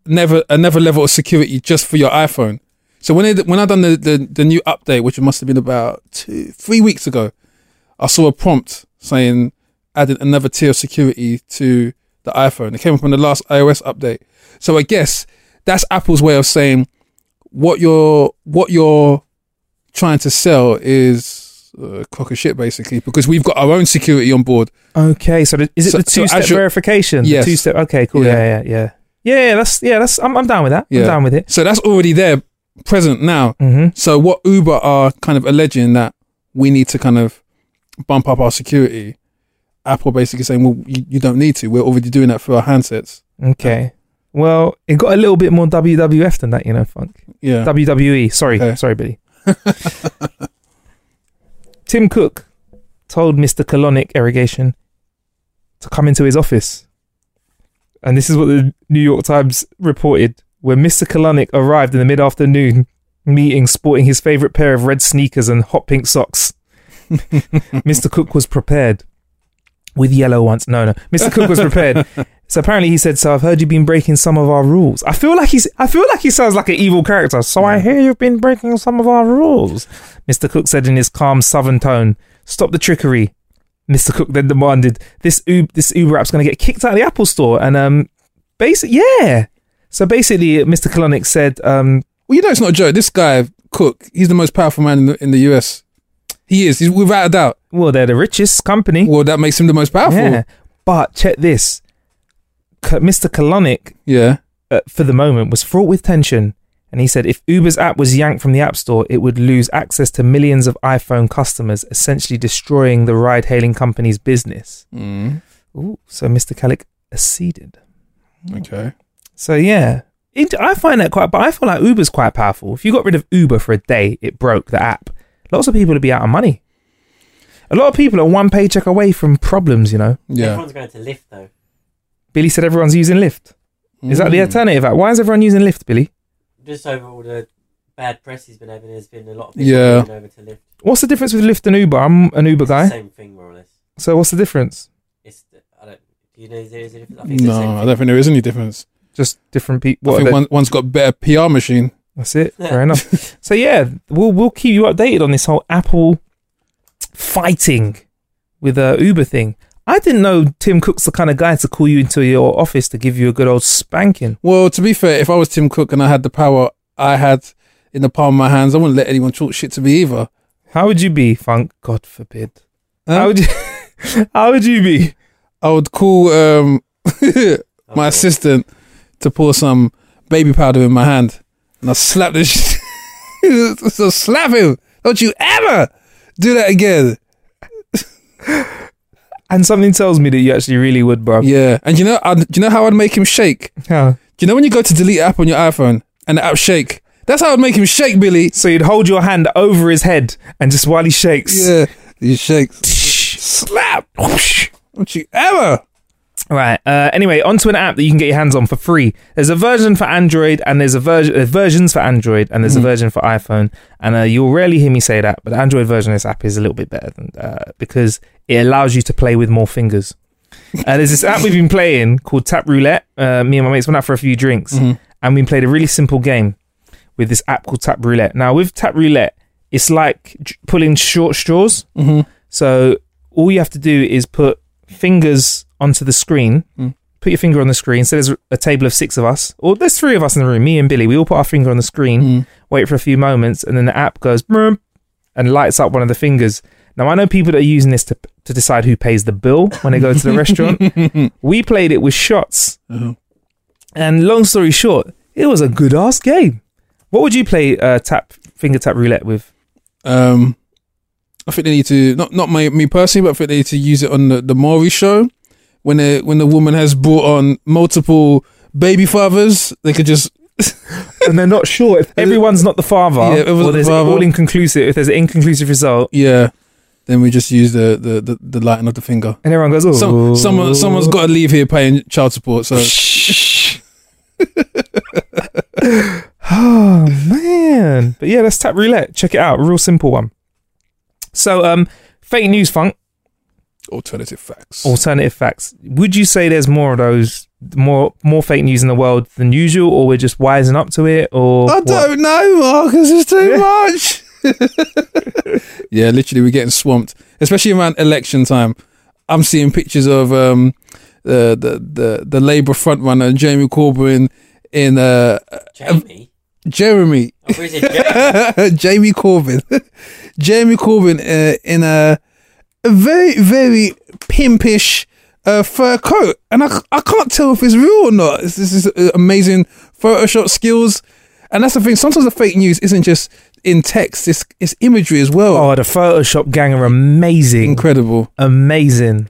never 0.07 0.43
another 0.49 0.81
level 0.81 1.05
of 1.05 1.11
security 1.11 1.61
just 1.61 1.87
for 1.87 1.97
your 1.97 2.11
iPhone. 2.11 2.59
So 3.01 3.15
when 3.15 3.27
it, 3.27 3.47
when 3.47 3.61
I 3.61 3.67
done 3.67 3.83
the, 3.83 3.97
the 3.97 4.29
the 4.31 4.45
new 4.45 4.61
update, 4.67 5.03
which 5.05 5.21
must 5.21 5.41
have 5.41 5.47
been 5.47 5.57
about 5.57 6.03
two 6.11 6.47
three 6.51 6.81
weeks 6.81 7.07
ago, 7.07 7.31
I 8.01 8.09
saw 8.09 8.27
a 8.27 8.33
prompt 8.33 8.87
saying 8.99 9.53
added 9.95 10.21
another 10.21 10.49
tier 10.49 10.71
of 10.71 10.77
security 10.77 11.39
to 11.51 11.93
the 12.29 12.39
iPhone. 12.39 12.75
It 12.75 12.81
came 12.81 12.95
up 12.95 13.05
on 13.05 13.11
the 13.11 13.17
last 13.19 13.43
iOS 13.49 13.83
update. 13.83 14.19
So 14.59 14.77
I 14.79 14.83
guess 14.83 15.27
that's 15.65 15.85
Apple's 15.91 16.23
way 16.23 16.37
of 16.37 16.47
saying 16.47 16.87
what 17.51 17.81
you're 17.81 18.31
what 18.45 18.71
you're 18.71 19.23
trying 19.93 20.19
to 20.21 20.31
sell 20.31 20.79
is 20.81 21.71
uh, 21.83 22.05
cock 22.11 22.31
of 22.31 22.39
shit 22.39 22.57
basically 22.57 23.01
because 23.01 23.27
we've 23.29 23.45
got 23.45 23.57
our 23.57 23.73
own 23.73 23.87
security 23.87 24.33
on 24.33 24.43
board. 24.43 24.71
Okay, 24.97 25.45
so 25.45 25.57
the, 25.57 25.69
is 25.77 25.87
it 25.87 25.91
So- 25.93 25.99
the 25.99 26.05
two-step 26.05 26.45
verification? 26.47 27.25
The 27.25 27.31
Yes. 27.31 27.45
two-step. 27.45 27.77
Okay, 27.77 28.07
cool. 28.07 28.25
Yeah. 28.25 28.33
Yeah, 28.33 28.63
yeah, 28.65 28.91
yeah, 29.25 29.49
yeah. 29.49 29.55
that's 29.57 29.83
yeah. 29.83 29.99
That's 29.99 30.19
I'm, 30.19 30.37
I'm 30.37 30.47
down 30.47 30.63
with 30.65 30.73
that. 30.73 30.87
Yeah. 30.91 31.01
I'm 31.03 31.07
down 31.07 31.23
with 31.25 31.35
it. 31.35 31.51
So 31.51 31.65
that's 31.65 31.81
already 31.81 32.13
there, 32.13 32.43
present 32.85 33.23
now. 33.23 33.55
hmm 33.61 33.89
So 33.95 34.19
what 34.19 34.41
Uber 34.45 34.73
are 34.83 35.13
kind 35.23 35.39
of 35.39 35.45
alleging 35.45 35.93
that 35.95 36.15
we 36.55 36.71
need 36.71 36.89
to 36.89 36.99
kind 36.99 37.19
of 37.19 37.43
bump 38.07 38.29
up 38.29 38.39
our 38.41 38.51
security. 38.51 39.17
Apple 39.89 40.13
basically 40.13 40.45
saying, 40.45 40.63
well, 40.65 40.77
you, 40.87 41.05
you 41.09 41.21
don't 41.21 41.39
need 41.39 41.57
to. 41.57 41.69
We're 41.69 41.81
already 41.83 42.11
doing 42.11 42.29
that 42.29 42.41
for 42.41 42.57
our 42.57 42.63
handsets. 42.63 43.23
Okay. 43.43 43.93
Well, 44.33 44.75
it 44.87 44.99
got 44.99 45.15
a 45.15 45.17
little 45.17 45.37
bit 45.37 45.53
more 45.53 45.67
WWF 45.67 46.39
than 46.39 46.51
that, 46.51 46.67
you 46.67 46.73
know, 46.73 46.85
Funk. 46.85 47.17
Yeah. 47.41 47.65
WWE. 47.65 48.33
Sorry, 48.33 48.57
Okay. 48.61 48.75
sorry, 48.77 48.95
Billy. 48.95 49.19
Tim 51.87 52.09
Cook 52.09 52.47
told 53.09 53.37
Mr. 53.37 53.65
Colonic 53.65 54.13
Irrigation 54.15 54.75
to 55.81 55.89
come 55.89 56.07
into 56.09 56.25
his 56.25 56.37
office. 56.37 56.87
And 58.03 58.17
this 58.17 58.29
is 58.31 58.37
what 58.37 58.47
the 58.47 58.75
New 58.89 59.01
York 59.01 59.25
Times 59.25 59.67
reported. 59.79 60.43
When 60.61 60.81
Mr. 60.83 61.07
Colonic 61.07 61.49
arrived 61.53 61.95
in 61.95 61.99
the 62.01 62.05
mid 62.05 62.21
afternoon 62.21 62.87
meeting 63.25 63.67
sporting 63.67 64.05
his 64.07 64.21
favourite 64.21 64.55
pair 64.55 64.75
of 64.75 64.85
red 64.85 65.01
sneakers 65.03 65.49
and 65.49 65.63
hot 65.65 65.87
pink 65.87 66.07
socks, 66.07 66.53
Mr. 67.11 68.11
Cook 68.11 68.35
was 68.35 68.47
prepared 68.47 69.05
with 69.99 70.13
yellow 70.13 70.43
once. 70.43 70.67
No, 70.69 70.85
no. 70.87 70.95
Mr. 71.13 71.33
Cook 71.33 71.49
was 71.49 71.61
prepared. 71.61 72.07
So 72.51 72.61
apparently 72.61 72.89
he 72.89 72.97
said, 72.97 73.19
"So 73.19 73.35
I've 73.35 73.43
heard 73.43 73.61
you've 73.61 73.69
been 73.69 73.85
breaking 73.85 74.17
some 74.17 74.39
of 74.39 74.49
our 74.49 74.65
rules." 74.65 75.03
I 75.03 75.13
feel 75.13 75.37
like 75.37 75.51
he's. 75.51 75.69
I 75.77 75.87
feel 75.87 76.07
like 76.09 76.21
he 76.21 76.31
sounds 76.31 76.55
like 76.55 76.71
an 76.71 76.77
evil 76.77 77.05
character. 77.05 77.43
So 77.43 77.63
I 77.63 77.79
hear 77.79 78.01
you've 78.01 78.19
been 78.19 78.39
breaking 78.39 78.79
some 78.79 78.99
of 79.01 79.07
our 79.07 79.27
rules. 79.27 79.87
Mr. 80.27 80.49
Cook 80.51 80.67
said 80.67 80.87
in 80.87 80.97
his 80.97 81.11
calm 81.11 81.43
Southern 81.43 81.79
tone, 81.79 82.17
"Stop 82.47 82.73
the 82.73 82.79
trickery." 82.79 83.35
Mr. 83.89 84.15
Cook 84.15 84.29
then 84.31 84.49
demanded 84.49 84.99
this 85.21 85.43
Uber, 85.47 85.73
this 85.75 85.93
Uber 85.95 86.17
app's 86.17 86.31
going 86.31 86.43
to 86.45 86.51
get 86.51 86.59
kicked 86.59 86.85
out 86.85 86.93
of 86.93 86.99
the 86.99 87.05
Apple 87.05 87.27
Store, 87.27 87.63
and 87.63 87.77
um, 87.77 88.09
basic, 88.59 88.91
yeah. 88.91 89.47
So 89.91 90.05
basically, 90.07 90.59
Mr. 90.65 90.91
Kalanick 90.91 91.27
said, 91.27 91.61
um, 91.65 92.03
Well, 92.27 92.37
you 92.37 92.43
know, 92.43 92.51
it's 92.51 92.61
not 92.61 92.71
a 92.71 92.73
joke. 92.73 92.95
This 92.95 93.09
guy, 93.09 93.49
Cook, 93.71 94.05
he's 94.13 94.29
the 94.29 94.35
most 94.35 94.53
powerful 94.53 94.85
man 94.85 94.99
in 94.99 95.07
the, 95.07 95.23
in 95.23 95.31
the 95.31 95.39
US. 95.53 95.83
He 96.49 96.67
is. 96.67 96.79
He's 96.79 96.91
without 96.91 97.27
a 97.27 97.29
doubt. 97.29 97.59
"Well, 97.71 97.93
they're 97.93 98.07
the 98.07 98.17
richest 98.17 98.65
company." 98.65 99.05
Well, 99.07 99.25
that 99.25 99.39
makes 99.39 99.61
him 99.61 99.67
the 99.67 99.75
most 99.75 99.93
powerful. 99.93 100.19
Yeah, 100.21 100.43
but 100.85 101.15
check 101.15 101.37
this, 101.37 101.83
K- 102.83 102.99
Mr. 102.99 103.29
Kalanick 103.29 103.95
Yeah. 104.07 104.39
uh, 104.71 104.81
for 104.89 105.05
the 105.05 105.13
moment 105.13 105.51
was 105.51 105.63
fraught 105.63 105.89
with 105.89 106.03
tension. 106.03 106.55
And 106.91 107.03
he 107.03 107.07
said 107.07 107.27
if 107.27 107.43
Uber's 107.47 107.77
app 107.77 107.99
was 107.99 108.17
yanked 108.17 108.41
from 108.41 108.53
the 108.53 108.61
App 108.63 108.75
Store, 108.75 109.05
it 109.11 109.19
would 109.19 109.39
lose 109.39 109.69
access 109.75 110.11
to 110.13 110.23
millions 110.23 110.67
of 110.67 110.79
iPhone 110.83 111.29
customers, 111.29 111.85
essentially 111.91 112.39
destroying 112.39 113.05
the 113.05 113.15
ride 113.15 113.45
hailing 113.45 113.75
company's 113.75 114.17
business. 114.17 114.87
Mm. 114.95 115.43
Ooh, 115.77 115.99
so 116.07 116.29
Mr. 116.29 116.57
Kalik 116.57 116.85
acceded. 117.13 117.77
Okay. 118.55 118.93
So, 119.35 119.55
yeah, 119.55 120.01
it, 120.33 120.55
I 120.59 120.73
find 120.75 120.99
that 121.03 121.11
quite, 121.11 121.31
but 121.31 121.43
I 121.43 121.51
feel 121.51 121.67
like 121.69 121.83
Uber's 121.83 122.09
quite 122.09 122.33
powerful. 122.33 122.73
If 122.73 122.87
you 122.87 122.93
got 122.93 123.05
rid 123.05 123.15
of 123.15 123.27
Uber 123.31 123.59
for 123.59 123.73
a 123.75 123.79
day, 123.79 124.17
it 124.23 124.39
broke 124.39 124.71
the 124.71 124.83
app. 124.83 125.11
Lots 125.53 125.69
of 125.69 125.75
people 125.75 125.95
would 125.95 126.03
be 126.03 126.13
out 126.13 126.23
of 126.23 126.29
money. 126.29 126.63
A 127.71 127.77
lot 127.77 127.89
of 127.89 127.95
people 127.95 128.21
are 128.21 128.25
one 128.25 128.49
paycheck 128.51 128.87
away 128.87 129.13
from 129.13 129.37
problems, 129.37 129.93
you 129.93 129.99
know. 129.99 130.17
Yeah. 130.29 130.47
Everyone's 130.49 130.73
going 130.73 130.89
to 130.91 130.99
Lyft 130.99 131.23
though. 131.31 131.49
Billy 132.33 132.49
said 132.49 132.65
everyone's 132.65 132.95
using 132.95 133.17
Lyft. 133.19 133.53
Is 134.03 134.19
that 134.19 134.31
the 134.31 134.39
Mm. 134.39 134.47
alternative 134.47 134.85
app? 134.85 134.95
Why 134.95 135.11
is 135.11 135.19
everyone 135.21 135.43
using 135.43 135.61
Lyft, 135.63 135.85
Billy? 135.85 136.11
Just 136.65 136.87
over 136.87 137.07
all 137.07 137.23
the 137.23 137.49
bad 137.97 138.23
press 138.23 138.47
he's 138.47 138.57
been 138.59 138.69
having, 138.69 138.91
there's 138.91 139.09
been 139.09 139.29
a 139.29 139.33
lot 139.35 139.49
of 139.49 139.55
people 139.55 139.71
Yeah. 139.73 140.05
going 140.07 140.19
over 140.25 140.29
to 140.29 140.41
Lyft. 140.43 140.59
What's 140.83 141.01
the 141.01 141.07
difference 141.09 141.33
with 141.35 141.45
Lyft 141.45 141.67
and 141.67 141.77
Uber? 141.77 141.99
I'm 141.99 142.31
an 142.35 142.47
Uber 142.47 142.63
It's 142.65 142.69
the 142.69 142.75
guy. 142.75 142.89
same 142.89 143.09
thing 143.11 143.35
more 143.35 143.51
or 143.51 143.55
less. 143.55 143.69
So 143.99 144.17
what's 144.17 144.31
the 144.31 144.37
difference? 144.37 144.89
It's 145.25 145.45
the, 145.53 145.59
I 145.83 145.87
don't. 145.87 146.01
Do 146.35 146.43
you 146.43 146.49
know 146.49 146.65
there 146.69 146.81
is 146.81 146.95
a 146.95 147.01
difference? 147.01 147.21
I 147.23 147.27
think 147.27 147.41
No, 147.41 147.79
I 147.79 147.85
don't 147.85 147.97
think 147.97 148.07
there 148.07 148.17
is 148.19 148.29
any 148.29 148.41
difference. 148.41 148.87
Just 149.15 149.39
different 149.51 149.83
people. 149.83 150.11
I 150.11 150.13
What? 150.13 150.19
think 150.23 150.33
one, 150.33 150.47
one's 150.51 150.69
got 150.71 150.93
better 150.93 151.11
PR 151.13 151.49
machine. 151.49 151.91
That's 152.19 152.35
it. 152.35 152.55
Fair 152.55 152.83
enough. 152.83 153.37
So 153.41 153.55
yeah, 153.55 153.89
we'll 154.11 154.33
we'll 154.33 154.51
keep 154.51 154.75
you 154.75 154.83
updated 154.83 155.23
on 155.23 155.31
this 155.31 155.47
whole 155.47 155.65
Apple 155.71 156.19
fighting 157.15 157.97
with 158.61 158.77
a 158.77 158.97
Uber 159.01 159.25
thing. 159.25 159.57
I 159.87 160.01
didn't 160.01 160.21
know 160.21 160.53
Tim 160.59 160.83
Cook's 160.83 161.05
the 161.05 161.13
kind 161.13 161.31
of 161.31 161.39
guy 161.39 161.57
to 161.57 161.69
call 161.69 161.89
you 161.89 162.01
into 162.01 162.23
your 162.23 162.61
office 162.61 162.91
to 162.91 162.99
give 162.99 163.17
you 163.17 163.31
a 163.31 163.33
good 163.33 163.47
old 163.47 163.63
spanking. 163.63 164.37
Well, 164.43 164.69
to 164.69 164.83
be 164.83 164.93
fair, 164.93 165.19
if 165.19 165.31
I 165.31 165.37
was 165.37 165.49
Tim 165.49 165.71
Cook 165.71 165.93
and 165.93 166.03
I 166.03 166.09
had 166.09 166.23
the 166.23 166.29
power 166.29 166.71
I 166.99 167.17
had 167.17 167.47
in 167.95 168.03
the 168.03 168.11
palm 168.11 168.35
of 168.35 168.39
my 168.39 168.51
hands, 168.51 168.75
I 168.75 168.79
wouldn't 168.79 168.97
let 168.97 169.09
anyone 169.09 169.33
talk 169.33 169.55
shit 169.55 169.73
to 169.73 169.81
me 169.81 170.03
either. 170.03 170.29
How 170.73 170.87
would 170.87 171.01
you 171.01 171.09
be, 171.09 171.35
Funk? 171.35 171.73
God 171.81 172.05
forbid. 172.05 172.51
Huh? 173.07 173.15
How 173.21 173.27
would 173.29 173.39
you? 173.39 173.47
how 174.35 174.51
would 174.51 174.65
you 174.65 174.83
be? 174.83 175.15
I 175.63 175.71
would 175.71 175.91
call 175.91 176.31
um, 176.33 176.83
my 177.23 177.59
God. 177.95 178.09
assistant 178.09 178.67
to 179.21 179.31
pour 179.31 179.55
some 179.55 179.91
baby 180.29 180.53
powder 180.53 180.83
in 180.83 180.93
my 180.93 181.05
hand, 181.05 181.41
and 181.81 181.91
I 181.91 181.93
slap 181.93 182.33
this. 182.33 182.79
So 183.91 184.11
slap 184.11 184.53
him! 184.53 184.77
Don't 185.05 185.21
you 185.23 185.33
ever 185.39 185.89
do 186.41 186.55
that 186.55 186.69
again? 186.69 187.17
And 189.51 189.65
something 189.65 189.93
tells 189.93 190.21
me 190.21 190.29
that 190.29 190.39
you 190.39 190.53
actually 190.53 190.77
really 190.77 191.03
would, 191.03 191.25
bro. 191.25 191.41
Yeah, 191.41 191.79
and 191.83 191.99
you 191.99 192.05
know, 192.05 192.19
I'd, 192.23 192.47
do 192.49 192.61
you 192.61 192.63
know 192.63 192.69
how 192.69 192.85
I'd 192.85 192.93
make 192.93 193.17
him 193.17 193.25
shake? 193.25 193.73
How? 193.89 194.11
Do 194.11 194.19
you 194.41 194.47
know 194.47 194.55
when 194.55 194.65
you 194.65 194.69
go 194.71 194.83
to 194.83 194.93
delete 194.93 195.21
app 195.21 195.41
on 195.41 195.49
your 195.49 195.57
iPhone 195.57 196.03
and 196.27 196.37
the 196.37 196.45
app 196.45 196.59
shake? 196.59 197.01
That's 197.25 197.41
how 197.41 197.55
I'd 197.55 197.61
make 197.61 197.75
him 197.75 197.87
shake, 197.87 198.21
Billy. 198.21 198.51
So 198.51 198.69
you'd 198.69 198.83
hold 198.83 199.09
your 199.09 199.23
hand 199.23 199.49
over 199.57 199.89
his 199.91 200.03
head 200.03 200.37
and 200.61 200.71
just 200.71 200.87
while 200.87 201.03
he 201.03 201.11
shakes. 201.11 201.67
Yeah, 201.67 201.87
he 202.21 202.37
shakes. 202.37 202.77
Slap! 202.87 204.07
Don't 204.17 205.15
you 205.15 205.25
ever? 205.33 205.83
Right. 206.51 206.81
Uh, 206.87 207.11
anyway, 207.13 207.41
onto 207.43 207.69
an 207.69 207.77
app 207.77 207.97
that 207.97 208.03
you 208.03 208.11
can 208.11 208.19
get 208.19 208.27
your 208.29 208.37
hands 208.37 208.57
on 208.57 208.67
for 208.67 208.77
free. 208.77 209.15
There's 209.35 209.51
a 209.51 209.55
version 209.57 209.97
for 209.97 210.05
Android, 210.05 210.63
and 210.65 210.81
there's 210.81 210.95
a 210.95 211.01
version 211.01 211.39
uh, 211.41 211.45
versions 211.45 211.93
for 211.93 211.99
Android, 211.99 212.49
and 212.51 212.65
there's 212.65 212.77
a 212.77 212.81
version 212.81 213.11
for 213.11 213.21
iPhone. 213.23 213.71
And 214.01 214.15
uh, 214.17 214.23
you'll 214.23 214.51
rarely 214.53 214.79
hear 214.79 214.91
me 214.91 215.01
say 215.01 215.21
that, 215.21 215.41
but 215.45 215.51
the 215.51 215.59
Android 215.59 215.87
version 215.87 216.13
of 216.13 216.15
this 216.17 216.25
app 216.25 216.45
is 216.45 216.57
a 216.57 216.61
little 216.61 216.75
bit 216.75 216.89
better 216.89 217.11
than 217.11 217.31
uh, 217.39 217.73
because 217.79 218.21
it 218.49 218.57
allows 218.67 218.95
you 218.95 219.03
to 219.03 219.13
play 219.13 219.37
with 219.37 219.51
more 219.51 219.67
fingers. 219.67 220.15
Uh, 220.87 220.97
there's 220.99 221.11
this 221.11 221.25
app 221.25 221.43
we've 221.43 221.53
been 221.53 221.69
playing 221.69 222.19
called 222.21 222.45
Tap 222.47 222.67
Roulette. 222.69 223.07
Uh, 223.17 223.43
me 223.45 223.59
and 223.59 223.67
my 223.67 223.73
mates 223.73 223.87
went 223.87 223.97
out 223.97 224.05
for 224.05 224.13
a 224.15 224.19
few 224.19 224.35
drinks, 224.37 224.75
and 225.23 225.35
we 225.35 225.43
played 225.43 225.65
a 225.65 225.69
really 225.69 225.87
simple 225.87 226.19
game 226.19 226.57
with 227.19 227.29
this 227.31 227.43
app 227.49 227.65
called 227.67 227.81
Tap 227.83 228.03
Roulette. 228.05 228.35
Now, 228.35 228.53
with 228.55 228.75
Tap 228.75 228.95
Roulette, 228.95 229.37
it's 229.71 229.89
like 229.91 230.37
j- 230.43 230.57
pulling 230.67 230.95
short 230.95 231.37
straws. 231.37 231.85
So 232.49 232.97
all 233.31 233.51
you 233.51 233.59
have 233.59 233.71
to 233.71 233.79
do 233.79 234.03
is 234.05 234.25
put 234.27 234.59
fingers 234.89 235.67
onto 235.81 236.05
the 236.05 236.13
screen. 236.13 236.65
Put 237.21 237.31
your 237.31 237.39
finger 237.39 237.61
on 237.61 237.67
the 237.67 237.75
screen. 237.75 238.05
So 238.05 238.15
there's 238.17 238.31
a 238.51 238.57
table 238.57 238.87
of 238.87 238.95
six 238.95 239.17
of 239.17 239.25
us, 239.25 239.53
or 239.59 239.75
there's 239.75 239.99
three 239.99 240.15
of 240.15 240.23
us 240.23 240.37
in 240.37 240.43
the 240.43 240.49
room. 240.49 240.63
Me 240.65 240.79
and 240.79 240.89
Billy. 240.89 241.07
We 241.07 241.17
all 241.17 241.25
put 241.25 241.37
our 241.37 241.45
finger 241.45 241.71
on 241.71 241.77
the 241.77 241.83
screen. 241.83 242.47
Wait 242.71 242.89
for 242.89 242.95
a 242.95 242.99
few 243.01 243.19
moments, 243.19 243.65
and 243.65 243.77
then 243.77 243.87
the 243.87 243.97
app 243.97 244.21
goes 244.21 244.43
and 245.35 245.53
lights 245.53 245.81
up 245.81 245.93
one 245.93 246.03
of 246.03 246.09
the 246.09 246.15
fingers. 246.15 246.63
Now 246.97 247.09
I 247.09 247.15
know 247.15 247.27
people 247.27 247.53
that 247.53 247.59
are 247.59 247.63
using 247.77 247.91
this 247.91 248.05
to 248.05 248.17
to 248.45 248.55
decide 248.55 248.85
who 248.85 248.97
pays 248.97 249.25
the 249.25 249.33
bill 249.33 249.69
when 249.83 249.93
they 249.93 250.01
go 250.01 250.13
to 250.15 250.23
the 250.31 250.37
restaurant. 250.37 251.33
We 251.43 251.63
played 251.63 251.93
it 251.93 251.99
with 252.03 252.15
shots, 252.15 252.79
and 253.95 254.25
long 254.25 254.45
story 254.45 254.71
short, 254.71 255.13
it 255.35 255.47
was 255.47 255.61
a 255.61 255.69
good 255.69 255.95
ass 255.95 256.19
game. 256.21 256.61
What 257.11 257.23
would 257.23 257.35
you 257.35 257.45
play 257.45 257.77
uh, 257.79 257.99
tap 257.99 258.33
finger 258.33 258.79
tap 258.79 258.97
roulette 258.97 259.25
with? 259.25 259.53
Um, 260.05 260.57
I 261.49 261.51
think 261.51 261.65
they 261.65 261.71
need 261.71 261.87
to 261.87 262.15
not 262.17 262.33
not 262.33 262.49
my 262.51 262.69
me 262.69 262.87
personally, 262.87 263.25
but 263.27 263.31
I 263.31 263.35
think 263.35 263.49
they 263.49 263.57
need 263.57 263.67
to 263.67 263.79
use 263.79 264.03
it 264.03 264.11
on 264.13 264.29
the, 264.29 264.43
the 264.43 264.55
Maury 264.55 264.91
show 264.91 265.29
when 265.83 265.97
the 265.97 266.21
when 266.23 266.39
the 266.39 266.47
woman 266.47 266.75
has 266.75 266.95
brought 266.95 267.25
on 267.25 267.57
multiple 267.65 268.45
baby 268.77 269.07
fathers. 269.07 269.73
They 269.83 269.93
could 269.95 270.07
just 270.07 270.31
and 271.27 271.39
they're 271.39 271.47
not 271.47 271.67
sure 271.67 271.99
if 272.01 272.13
everyone's 272.19 272.63
not 272.63 272.77
the 272.77 272.83
father, 272.83 273.21
Yeah, 273.21 273.37
if 273.43 273.49
it 273.49 273.53
was 273.53 273.61
or 273.67 273.73
the 273.73 273.73
there's 273.73 273.89
father. 273.89 274.11
all 274.11 274.23
inconclusive. 274.23 274.89
If 274.89 274.95
there's 274.97 275.09
an 275.09 275.15
inconclusive 275.15 275.69
result, 275.69 276.11
yeah. 276.13 276.51
Then 277.07 277.23
we 277.23 277.31
just 277.31 277.51
use 277.51 277.73
the 277.73 277.97
the 277.99 278.21
the, 278.21 278.37
the 278.41 278.61
lighting 278.61 278.87
of 278.87 278.93
the 278.95 279.01
finger. 279.01 279.39
and 279.43 279.55
everyone 279.55 279.71
goes, 279.71 279.87
"Oh, 279.87 279.93
Some, 279.95 280.37
someone 280.37 280.75
someone's 280.75 281.09
got 281.09 281.27
to 281.27 281.33
leave 281.33 281.51
here 281.51 281.65
paying 281.65 282.03
child 282.11 282.35
support. 282.35 282.67
So 282.67 282.77
Oh 286.51 287.07
man, 287.29 288.17
but 288.19 288.29
yeah, 288.29 288.43
that's 288.43 288.59
tap 288.59 288.75
roulette. 288.75 289.15
Check 289.15 289.35
it 289.35 289.39
out, 289.39 289.59
real 289.61 289.77
simple 289.79 290.11
one. 290.11 290.31
So, 291.33 291.65
um, 291.65 291.87
fake 292.21 292.51
news 292.51 292.71
funk, 292.71 292.97
alternative 293.91 294.39
facts. 294.41 294.85
alternative 294.85 295.33
facts. 295.33 295.75
Would 295.83 296.15
you 296.17 296.25
say 296.25 296.49
there's 296.49 296.69
more 296.69 296.93
of 296.93 296.99
those, 296.99 297.49
more 297.77 298.15
more 298.23 298.43
fake 298.43 298.65
news 298.65 298.83
in 298.83 298.89
the 298.89 298.95
world 298.95 299.27
than 299.37 299.53
usual, 299.53 299.91
or 299.93 300.07
we're 300.07 300.17
just 300.19 300.39
wising 300.39 300.77
up 300.77 300.91
to 300.91 301.07
it, 301.07 301.29
or 301.33 301.71
I 301.71 301.75
what? 301.77 301.87
don't 301.87 302.21
know, 302.21 302.57
Marcus. 302.61 303.11
It's 303.11 303.31
too 303.31 303.57
much. 303.59 304.25
yeah, 305.91 306.11
literally, 306.11 306.43
we're 306.43 306.51
getting 306.51 306.71
swamped, 306.71 307.15
especially 307.41 307.73
around 307.73 307.99
election 307.99 308.45
time. 308.45 308.75
I'm 309.29 309.43
seeing 309.43 309.71
pictures 309.73 310.07
of 310.07 310.33
um, 310.33 310.73
the 311.23 311.57
the 311.59 311.79
the, 311.81 312.25
the 312.25 312.41
Labour 312.41 312.73
frontrunner 312.73 313.35
Jamie 313.35 313.69
Corbyn 313.69 314.31
in 314.73 314.99
uh, 314.99 315.39
Jamie. 315.75 316.31
Jeremy 316.69 317.33
Oh, 317.49 317.55
where 317.55 317.65
is 317.67 317.75
it? 317.75 318.57
Jamie? 318.57 318.71
Jamie 318.77 319.13
Corbyn, 319.13 319.63
Jamie 320.39 320.77
Corbyn 320.77 321.19
uh, 321.21 321.57
in 321.65 321.83
a, 321.83 322.19
a 322.85 322.91
very 322.91 323.35
very 323.39 323.93
pimpish 324.29 325.07
uh, 325.45 325.63
fur 325.63 325.99
coat, 325.99 326.37
and 326.51 326.63
I, 326.63 326.79
I 326.93 327.01
can't 327.01 327.31
tell 327.31 327.53
if 327.53 327.63
it's 327.63 327.75
real 327.75 328.07
or 328.07 328.13
not. 328.13 328.41
This 328.43 328.57
this 328.57 328.73
is 328.73 328.87
uh, 328.87 329.11
amazing 329.15 329.65
Photoshop 330.01 330.49
skills, 330.51 331.03
and 331.51 331.65
that's 331.65 331.75
the 331.75 331.81
thing. 331.81 331.97
Sometimes 331.97 332.25
the 332.25 332.31
fake 332.31 332.57
news 332.57 332.79
isn't 332.81 333.03
just 333.03 333.33
in 333.65 333.83
text; 333.83 334.29
it's 334.29 334.45
it's 334.61 334.75
imagery 334.81 335.21
as 335.21 335.31
well. 335.31 335.57
Oh, 335.57 335.75
the 335.75 335.83
Photoshop 335.83 336.51
gang 336.51 336.75
are 336.75 336.85
amazing. 336.85 337.65
Incredible. 337.71 338.33
amazing. 338.39 339.29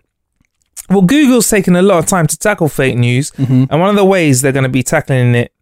Well, 0.91 1.03
Google's 1.03 1.49
taken 1.51 1.77
a 1.77 1.83
lot 1.83 1.99
of 1.99 2.07
time 2.07 2.27
to 2.29 2.39
tackle 2.39 2.69
fake 2.71 2.97
news, 2.97 3.31
and 3.39 3.69
one 3.71 3.91
of 3.91 3.97
the 3.97 4.05
ways 4.07 4.41
they're 4.41 4.53
going 4.53 4.63
to 4.65 4.71
be 4.71 4.83
tackling 4.83 5.35
it 5.35 5.53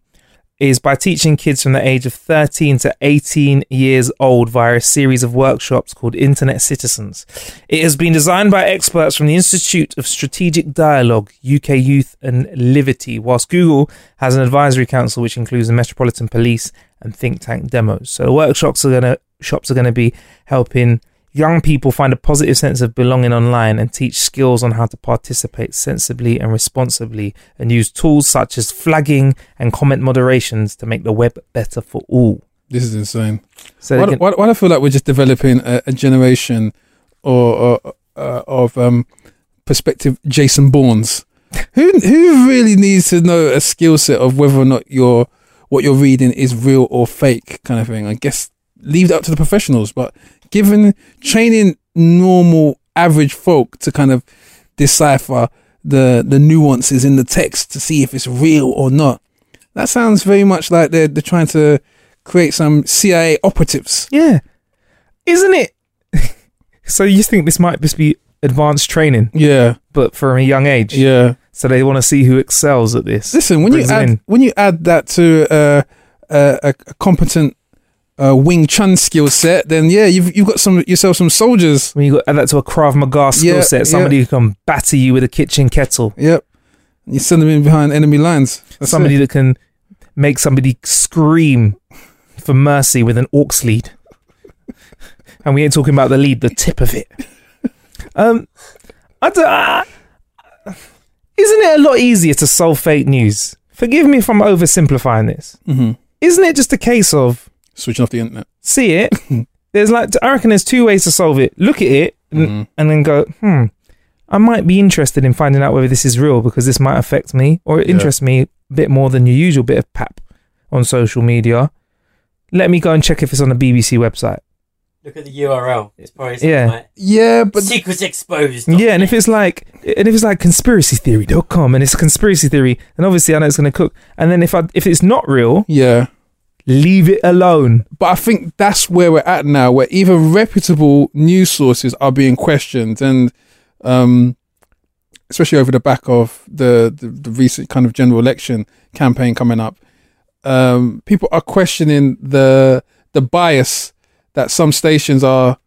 is 0.59 0.79
by 0.79 0.95
teaching 0.95 1.37
kids 1.37 1.63
from 1.63 1.73
the 1.73 1.87
age 1.87 2.07
of 2.07 2.15
13 2.15 2.79
to 2.79 2.95
18 3.03 3.65
years 3.69 4.11
old 4.19 4.49
via 4.49 4.77
a 4.77 4.81
series 4.81 5.23
of 5.23 5.35
workshops 5.35 5.93
called 5.93 6.15
Internet 6.15 6.63
Citizens. 6.63 7.27
It 7.69 7.83
has 7.83 7.97
been 7.97 8.13
designed 8.13 8.51
by 8.51 8.65
experts 8.65 9.17
from 9.17 9.27
the 9.27 9.35
Institute 9.35 9.97
of 9.99 10.07
Strategic 10.07 10.73
Dialogue, 10.73 11.31
UK 11.45 11.71
Youth 11.71 12.17
and 12.23 12.49
Liberty, 12.57 13.19
whilst 13.19 13.51
Google 13.51 13.91
has 14.17 14.35
an 14.35 14.43
advisory 14.43 14.87
council 14.87 15.23
which 15.23 15.37
includes 15.37 15.69
the 15.69 15.75
Metropolitan 15.75 16.29
Police 16.29 16.73
and 17.03 17.15
think 17.15 17.41
tank 17.41 17.71
Demos. 17.71 18.11
So 18.11 18.25
the 18.25 18.33
workshops 18.33 18.85
are 18.85 18.91
going 18.91 19.03
to 19.03 19.21
shops 19.43 19.71
are 19.71 19.75
going 19.75 19.85
to 19.85 19.93
be 19.93 20.15
helping 20.47 21.01
young 21.37 21.61
people 21.61 21.93
find 21.93 22.13
a 22.13 22.17
positive 22.17 22.57
sense 22.57 22.81
of 22.81 22.95
belonging 22.95 23.33
online 23.33 23.79
and 23.79 23.93
teach 23.93 24.19
skills 24.19 24.63
on 24.63 24.73
how 24.73 24.87
to 24.87 24.97
participate 24.97 25.75
sensibly 25.75 26.41
and 26.41 26.51
responsibly 26.51 27.35
and 27.59 27.71
use 27.71 27.91
tools 27.91 28.27
such 28.29 28.57
as 28.57 28.71
flagging 28.71 29.35
and 29.59 29.73
comment 29.73 30.03
moderations 30.03 30.75
to 30.77 30.87
make 30.87 31.03
the 31.05 31.13
web 31.13 31.39
better 31.53 31.81
for 31.81 32.03
all. 32.09 32.43
This 32.71 32.83
is 32.85 32.95
insane. 32.95 33.41
So 33.79 33.99
why, 33.99 34.07
can- 34.07 34.19
why, 34.19 34.31
why 34.31 34.47
do 34.47 34.51
I 34.51 34.55
feel 34.55 34.71
like 34.71 34.81
we're 34.81 34.89
just 34.89 35.05
developing 35.05 35.61
a, 35.61 35.83
a 35.87 35.93
generation 35.93 36.73
or, 37.23 37.55
or 37.85 37.95
uh, 38.17 38.43
of 38.47 38.79
um, 38.79 39.07
prospective 39.65 40.19
Jason 40.27 40.71
Bournes? 40.71 41.25
who 41.75 41.93
who 42.01 42.49
really 42.49 42.77
needs 42.77 43.11
to 43.11 43.21
know 43.21 43.49
a 43.49 43.61
skill 43.61 43.97
set 43.99 44.21
of 44.21 44.39
whether 44.39 44.59
or 44.59 44.65
not 44.65 44.91
your 44.91 45.29
what 45.69 45.85
you're 45.85 45.95
reading 45.95 46.33
is 46.33 46.55
real 46.55 46.87
or 46.91 47.07
fake, 47.07 47.61
kind 47.65 47.81
of 47.81 47.87
thing? 47.87 48.07
I 48.07 48.15
guess 48.15 48.51
leave 48.81 49.09
that 49.09 49.17
up 49.17 49.23
to 49.25 49.31
the 49.31 49.37
professionals, 49.37 49.93
but 49.93 50.15
given 50.51 50.95
training 51.21 51.77
normal 51.95 52.79
average 52.95 53.35
folk 53.35 53.79
to 53.79 53.93
kind 53.93 54.11
of 54.13 54.23
decipher 54.77 55.49
the 55.85 56.25
the 56.27 56.39
nuances 56.39 57.05
in 57.05 57.17
the 57.17 57.25
text 57.25 57.73
to 57.73 57.81
see 57.81 58.03
if 58.03 58.13
it's 58.15 58.27
real 58.27 58.71
or 58.71 58.91
not. 58.91 59.21
That 59.75 59.89
sounds 59.89 60.23
very 60.25 60.45
much 60.45 60.71
like 60.71 60.91
they're 60.91 61.09
they're 61.09 61.23
trying 61.23 61.47
to 61.49 61.79
create 62.25 62.55
some 62.55 62.85
CIA 62.87 63.39
operatives. 63.45 64.09
yeah. 64.11 64.41
Isn't 65.27 65.55
it? 65.55 65.75
so 66.85 67.05
you 67.05 67.23
think 67.23 67.45
this 67.47 67.59
might 67.59 67.81
just 67.81 67.97
be 67.97 68.17
advanced 68.43 68.89
training, 68.91 69.31
Yeah, 69.35 69.77
but 69.93 70.15
from 70.15 70.39
a 70.39 70.41
young 70.41 70.67
age? 70.67 70.97
yeah. 70.97 71.35
So 71.53 71.69
they 71.69 71.83
want 71.83 71.97
to 71.97 72.03
see 72.03 72.25
who 72.25 72.37
excels 72.39 72.95
at 72.95 73.05
this. 73.07 73.33
Listen, 73.35 73.63
when 73.63 73.73
you 73.73 73.79
Brings 73.79 73.91
add 73.91 74.09
in. 74.11 74.21
when 74.27 74.43
you 74.43 74.53
add 74.57 74.85
that 74.85 75.07
to 75.09 75.47
uh, 75.51 75.83
a, 76.31 76.59
a 76.63 76.95
competent 77.01 77.56
uh, 78.23 78.35
Wing 78.35 78.67
Chun 78.67 78.97
skill 78.97 79.29
set, 79.29 79.69
then 79.69 79.91
yeah, 79.91 80.07
you've 80.07 80.35
you've 80.37 80.47
got 80.47 80.59
some 80.61 80.83
yourself 80.87 81.17
some 81.17 81.31
soldiers. 81.31 81.93
when 81.93 82.05
you 82.07 82.13
got 82.15 82.25
add 82.27 82.37
that 82.37 82.49
to 82.49 82.59
a 82.59 82.63
Krav 82.63 82.95
Maga 82.95 83.33
skill 83.33 83.57
Yeah, 83.57 83.61
set, 83.63 83.87
somebody 83.87 84.17
yeah. 84.17 84.23
who 84.23 84.27
can 84.29 84.57
batter 84.67 84.97
you 84.97 85.13
with 85.13 85.23
a 85.25 85.29
kitchen 85.29 85.69
kettle, 85.69 86.15
Yep, 86.17 86.45
you 87.07 87.19
send 87.19 87.43
them 87.43 87.49
in 87.49 87.63
behind 87.63 87.93
enemy 87.93 88.19
lines. 88.19 88.63
That's 88.79 88.91
somebody 88.91 89.17
it. 89.17 89.19
that 89.19 89.31
can 89.31 89.59
make 90.15 90.39
somebody 90.39 90.79
scream 90.83 91.77
for 92.39 92.55
mercy 92.55 93.03
with 93.03 93.19
an 93.19 93.27
aux 93.33 93.49
lead. 93.65 93.91
and 95.45 95.55
we 95.55 95.63
ain't 95.65 95.75
talking 95.75 95.93
about 95.95 96.09
the 96.09 96.17
lead, 96.19 96.41
the 96.41 96.49
tip 96.51 96.81
of 96.81 96.95
it. 96.95 97.11
Um, 98.15 98.49
I 99.21 99.31
don't, 99.31 99.45
uh, 99.47 99.85
isn't 101.37 101.61
it 101.63 101.79
a 101.81 101.83
lot 101.83 101.99
easier 101.99 102.35
to 102.35 102.47
solve 102.47 102.79
fake 102.79 103.07
news? 103.07 103.57
Forgive 103.73 104.07
me 104.07 104.19
if 104.19 104.31
I'm 104.31 104.41
oversimplifying 104.41 105.27
this. 105.27 105.59
Mhm. 105.69 105.99
Isn't 106.21 106.45
it 106.45 106.57
just 106.57 106.73
a 106.73 106.79
case 106.79 107.13
of 107.13 107.51
switching 107.77 108.03
off 108.03 108.11
the 108.11 108.19
internet. 108.21 108.47
see 108.61 108.93
it? 108.95 109.13
there's 109.73 109.91
like 109.91 110.11
I 110.23 110.33
reckon 110.33 110.51
there's 110.51 110.65
two 110.65 110.85
ways 110.87 111.05
to 111.05 111.11
solve 111.13 111.39
it. 111.39 111.55
Look 111.59 111.77
at 111.83 111.89
it 111.89 112.17
and, 112.33 112.49
Mhm. 112.49 112.67
and 112.79 112.91
then 112.91 113.03
go, 113.03 113.25
hmm. 113.41 113.65
I 114.29 114.39
might 114.39 114.67
be 114.67 114.81
interested 114.81 115.25
in 115.25 115.33
finding 115.35 115.63
out 115.63 115.73
whether 115.73 115.87
this 115.87 116.05
is 116.05 116.19
real 116.19 116.41
because 116.43 116.67
this 116.67 116.81
might 116.81 116.99
affect 116.99 117.33
me 117.35 117.61
or 117.65 117.81
it 117.81 117.87
Yeah. 117.87 117.95
interests 117.95 118.21
me 118.21 118.41
a 118.43 118.49
bit 118.75 118.91
more 118.91 119.09
than 119.11 119.27
your 119.27 119.37
usual 119.37 119.63
bit 119.63 119.79
of 119.79 119.93
pap 119.93 120.21
on 120.73 120.83
social 120.85 121.23
media. 121.23 121.71
Let 122.53 122.71
me 122.71 122.81
go 122.81 122.93
and 122.93 123.03
check 123.05 123.23
if 123.23 123.31
it's 123.33 123.41
on 123.41 123.51
the 123.51 123.55
BBC 123.55 123.97
website. 123.99 124.39
Look 125.05 125.17
at 125.17 125.25
the 125.25 125.31
URL. 125.43 125.93
It's 125.97 126.11
probably 126.11 126.39
Yeah. 126.49 126.67
like 126.67 126.87
Yeah, 126.97 127.45
but 127.45 127.63
secrets 127.63 128.03
exposed. 128.03 128.67
Yeah, 128.67 128.95
and 128.95 129.03
if 129.05 129.13
it's 129.13 129.29
like, 129.29 129.65
and 129.97 130.09
if 130.09 130.15
it's 130.15 130.25
like 130.25 130.41
conspiracytheory.com 130.41 131.75
and 131.77 131.83
it's 131.85 131.95
a 131.95 131.97
conspiracy 131.97 132.49
theory, 132.49 132.79
then 132.97 133.07
obviously 133.07 133.35
I 133.35 133.39
know 133.39 133.47
it's 133.47 133.57
going 133.57 133.71
to 133.71 133.71
cook. 133.71 133.95
And 134.19 134.31
then 134.33 134.43
if 134.43 134.55
I, 134.55 134.65
if 134.75 134.87
it's 134.87 135.03
not 135.03 135.29
real, 135.29 135.65
yeah. 135.69 136.07
Leave 136.67 137.09
it 137.09 137.21
alone. 137.23 137.87
But 137.99 138.07
I 138.07 138.15
think 138.17 138.57
that's 138.57 138.91
where 138.91 139.13
we're 139.13 139.21
at 139.21 139.47
now, 139.47 139.73
where 139.73 139.87
even 139.91 140.33
reputable 140.33 141.11
news 141.15 141.51
sources 141.51 141.95
are 141.95 142.13
being 142.13 142.37
questioned, 142.37 143.01
and 143.01 143.33
um, 143.85 144.37
especially 145.31 145.59
over 145.59 145.71
the 145.73 145.81
back 145.81 146.09
of 146.09 146.45
the, 146.49 146.93
the 146.95 147.09
the 147.09 147.31
recent 147.31 147.69
kind 147.69 147.87
of 147.87 147.93
general 147.93 148.19
election 148.19 148.67
campaign 148.95 149.35
coming 149.35 149.61
up, 149.61 149.79
um, 150.45 151.03
people 151.07 151.29
are 151.33 151.41
questioning 151.41 152.17
the 152.21 152.83
the 153.13 153.23
bias 153.23 153.93
that 154.35 154.51
some 154.51 154.73
stations 154.73 155.25
are 155.25 155.59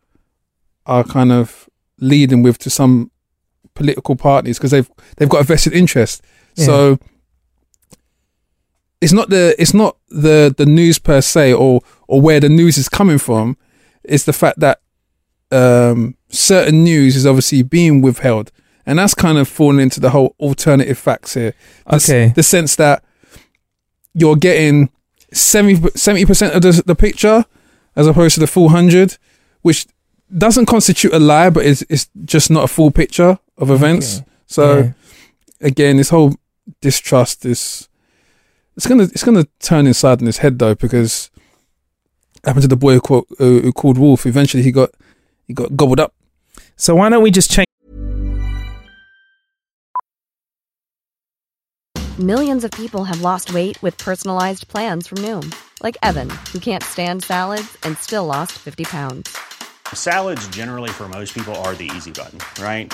are 0.86 1.04
kind 1.04 1.32
of 1.32 1.70
leading 2.00 2.44
with 2.44 2.58
to 2.60 2.70
some 2.70 3.12
political 3.74 4.16
parties 4.16 4.58
because 4.58 4.72
they've 4.72 4.90
they've 5.18 5.30
got 5.30 5.42
a 5.42 5.44
vested 5.44 5.74
interest. 5.74 6.22
So 6.56 7.00
it's 9.02 9.14
not 9.14 9.30
the 9.30 9.56
it's 9.58 9.74
not 9.74 9.98
the 10.10 10.54
the 10.58 10.66
news 10.66 11.00
per 11.00 11.22
se 11.22 11.54
or 11.54 11.82
or 12.08 12.22
where 12.22 12.40
the 12.40 12.50
news 12.50 12.78
is 12.78 12.90
coming 12.90 13.18
from. 13.18 13.58
It's 14.04 14.24
the 14.26 14.34
fact 14.34 14.60
that 14.60 14.82
um, 15.52 16.16
certain 16.30 16.84
news 16.84 17.16
is 17.16 17.26
obviously 17.26 17.64
being 17.64 18.02
withheld, 18.02 18.52
and 18.86 19.00
that's 19.00 19.14
kind 19.14 19.38
of 19.38 19.48
falling 19.48 19.80
into 19.80 20.00
the 20.00 20.10
whole 20.12 20.36
alternative 20.40 20.98
facts 20.98 21.34
here. 21.34 21.54
The, 21.88 21.96
Okay. 21.96 22.34
the 22.36 22.44
sense 22.44 22.76
that 22.78 23.04
you're 24.14 24.36
getting 24.36 24.90
70 25.32 26.26
percent 26.26 26.54
of 26.56 26.62
the, 26.62 26.84
the 26.86 26.96
picture 26.96 27.46
as 27.96 28.08
opposed 28.08 28.36
to 28.36 28.40
the 28.40 28.48
full 28.48 28.70
hundred, 28.70 29.18
which 29.62 29.86
doesn't 30.38 30.68
constitute 30.68 31.14
a 31.14 31.20
lie, 31.20 31.50
but 31.50 31.66
it's 31.66 31.84
it's 31.90 32.10
just 32.26 32.50
not 32.52 32.64
a 32.64 32.68
full 32.68 32.92
picture 32.92 33.40
of 33.58 33.70
events. 33.72 34.22
So 34.46 34.78
Yeah. 34.78 34.92
again, 35.62 35.98
this 35.98 36.10
whole 36.10 36.36
distrust 36.82 37.46
is 37.46 37.89
it's 38.80 38.88
gonna 38.88 39.04
it's 39.04 39.26
gonna 39.26 39.46
turn 39.60 39.88
inside 39.88 40.22
in 40.22 40.26
his 40.26 40.38
head 40.38 40.58
though 40.58 40.74
because 40.74 41.30
happened 42.46 42.62
to 42.62 42.70
the 42.70 42.78
boy 42.78 42.94
who 42.94 43.02
called, 43.02 43.26
uh, 43.38 43.44
who 43.44 43.74
called 43.74 43.98
Wolf. 43.98 44.26
Eventually, 44.26 44.64
he 44.64 44.72
got 44.72 44.92
he 45.48 45.54
got 45.54 45.76
gobbled 45.76 46.00
up. 46.00 46.14
So 46.78 46.96
why 46.96 47.10
don't 47.10 47.22
we 47.22 47.30
just 47.30 47.52
change? 47.52 47.66
Millions 52.18 52.64
of 52.64 52.72
people 52.72 53.04
have 53.04 53.20
lost 53.20 53.54
weight 53.54 53.82
with 53.84 53.98
personalized 53.98 54.70
plans 54.70 55.08
from 55.08 55.18
Noom, 55.18 55.54
like 55.84 55.98
Evan, 56.02 56.30
who 56.54 56.60
can't 56.60 56.84
stand 56.84 57.22
salads 57.22 57.78
and 57.84 57.98
still 57.98 58.26
lost 58.26 58.54
50 58.54 58.86
pounds. 58.86 59.38
Salads, 59.94 60.48
generally, 60.48 60.90
for 60.90 61.10
most 61.10 61.34
people, 61.34 61.54
are 61.56 61.76
the 61.76 61.92
easy 61.98 62.12
button, 62.12 62.40
right? 62.64 62.94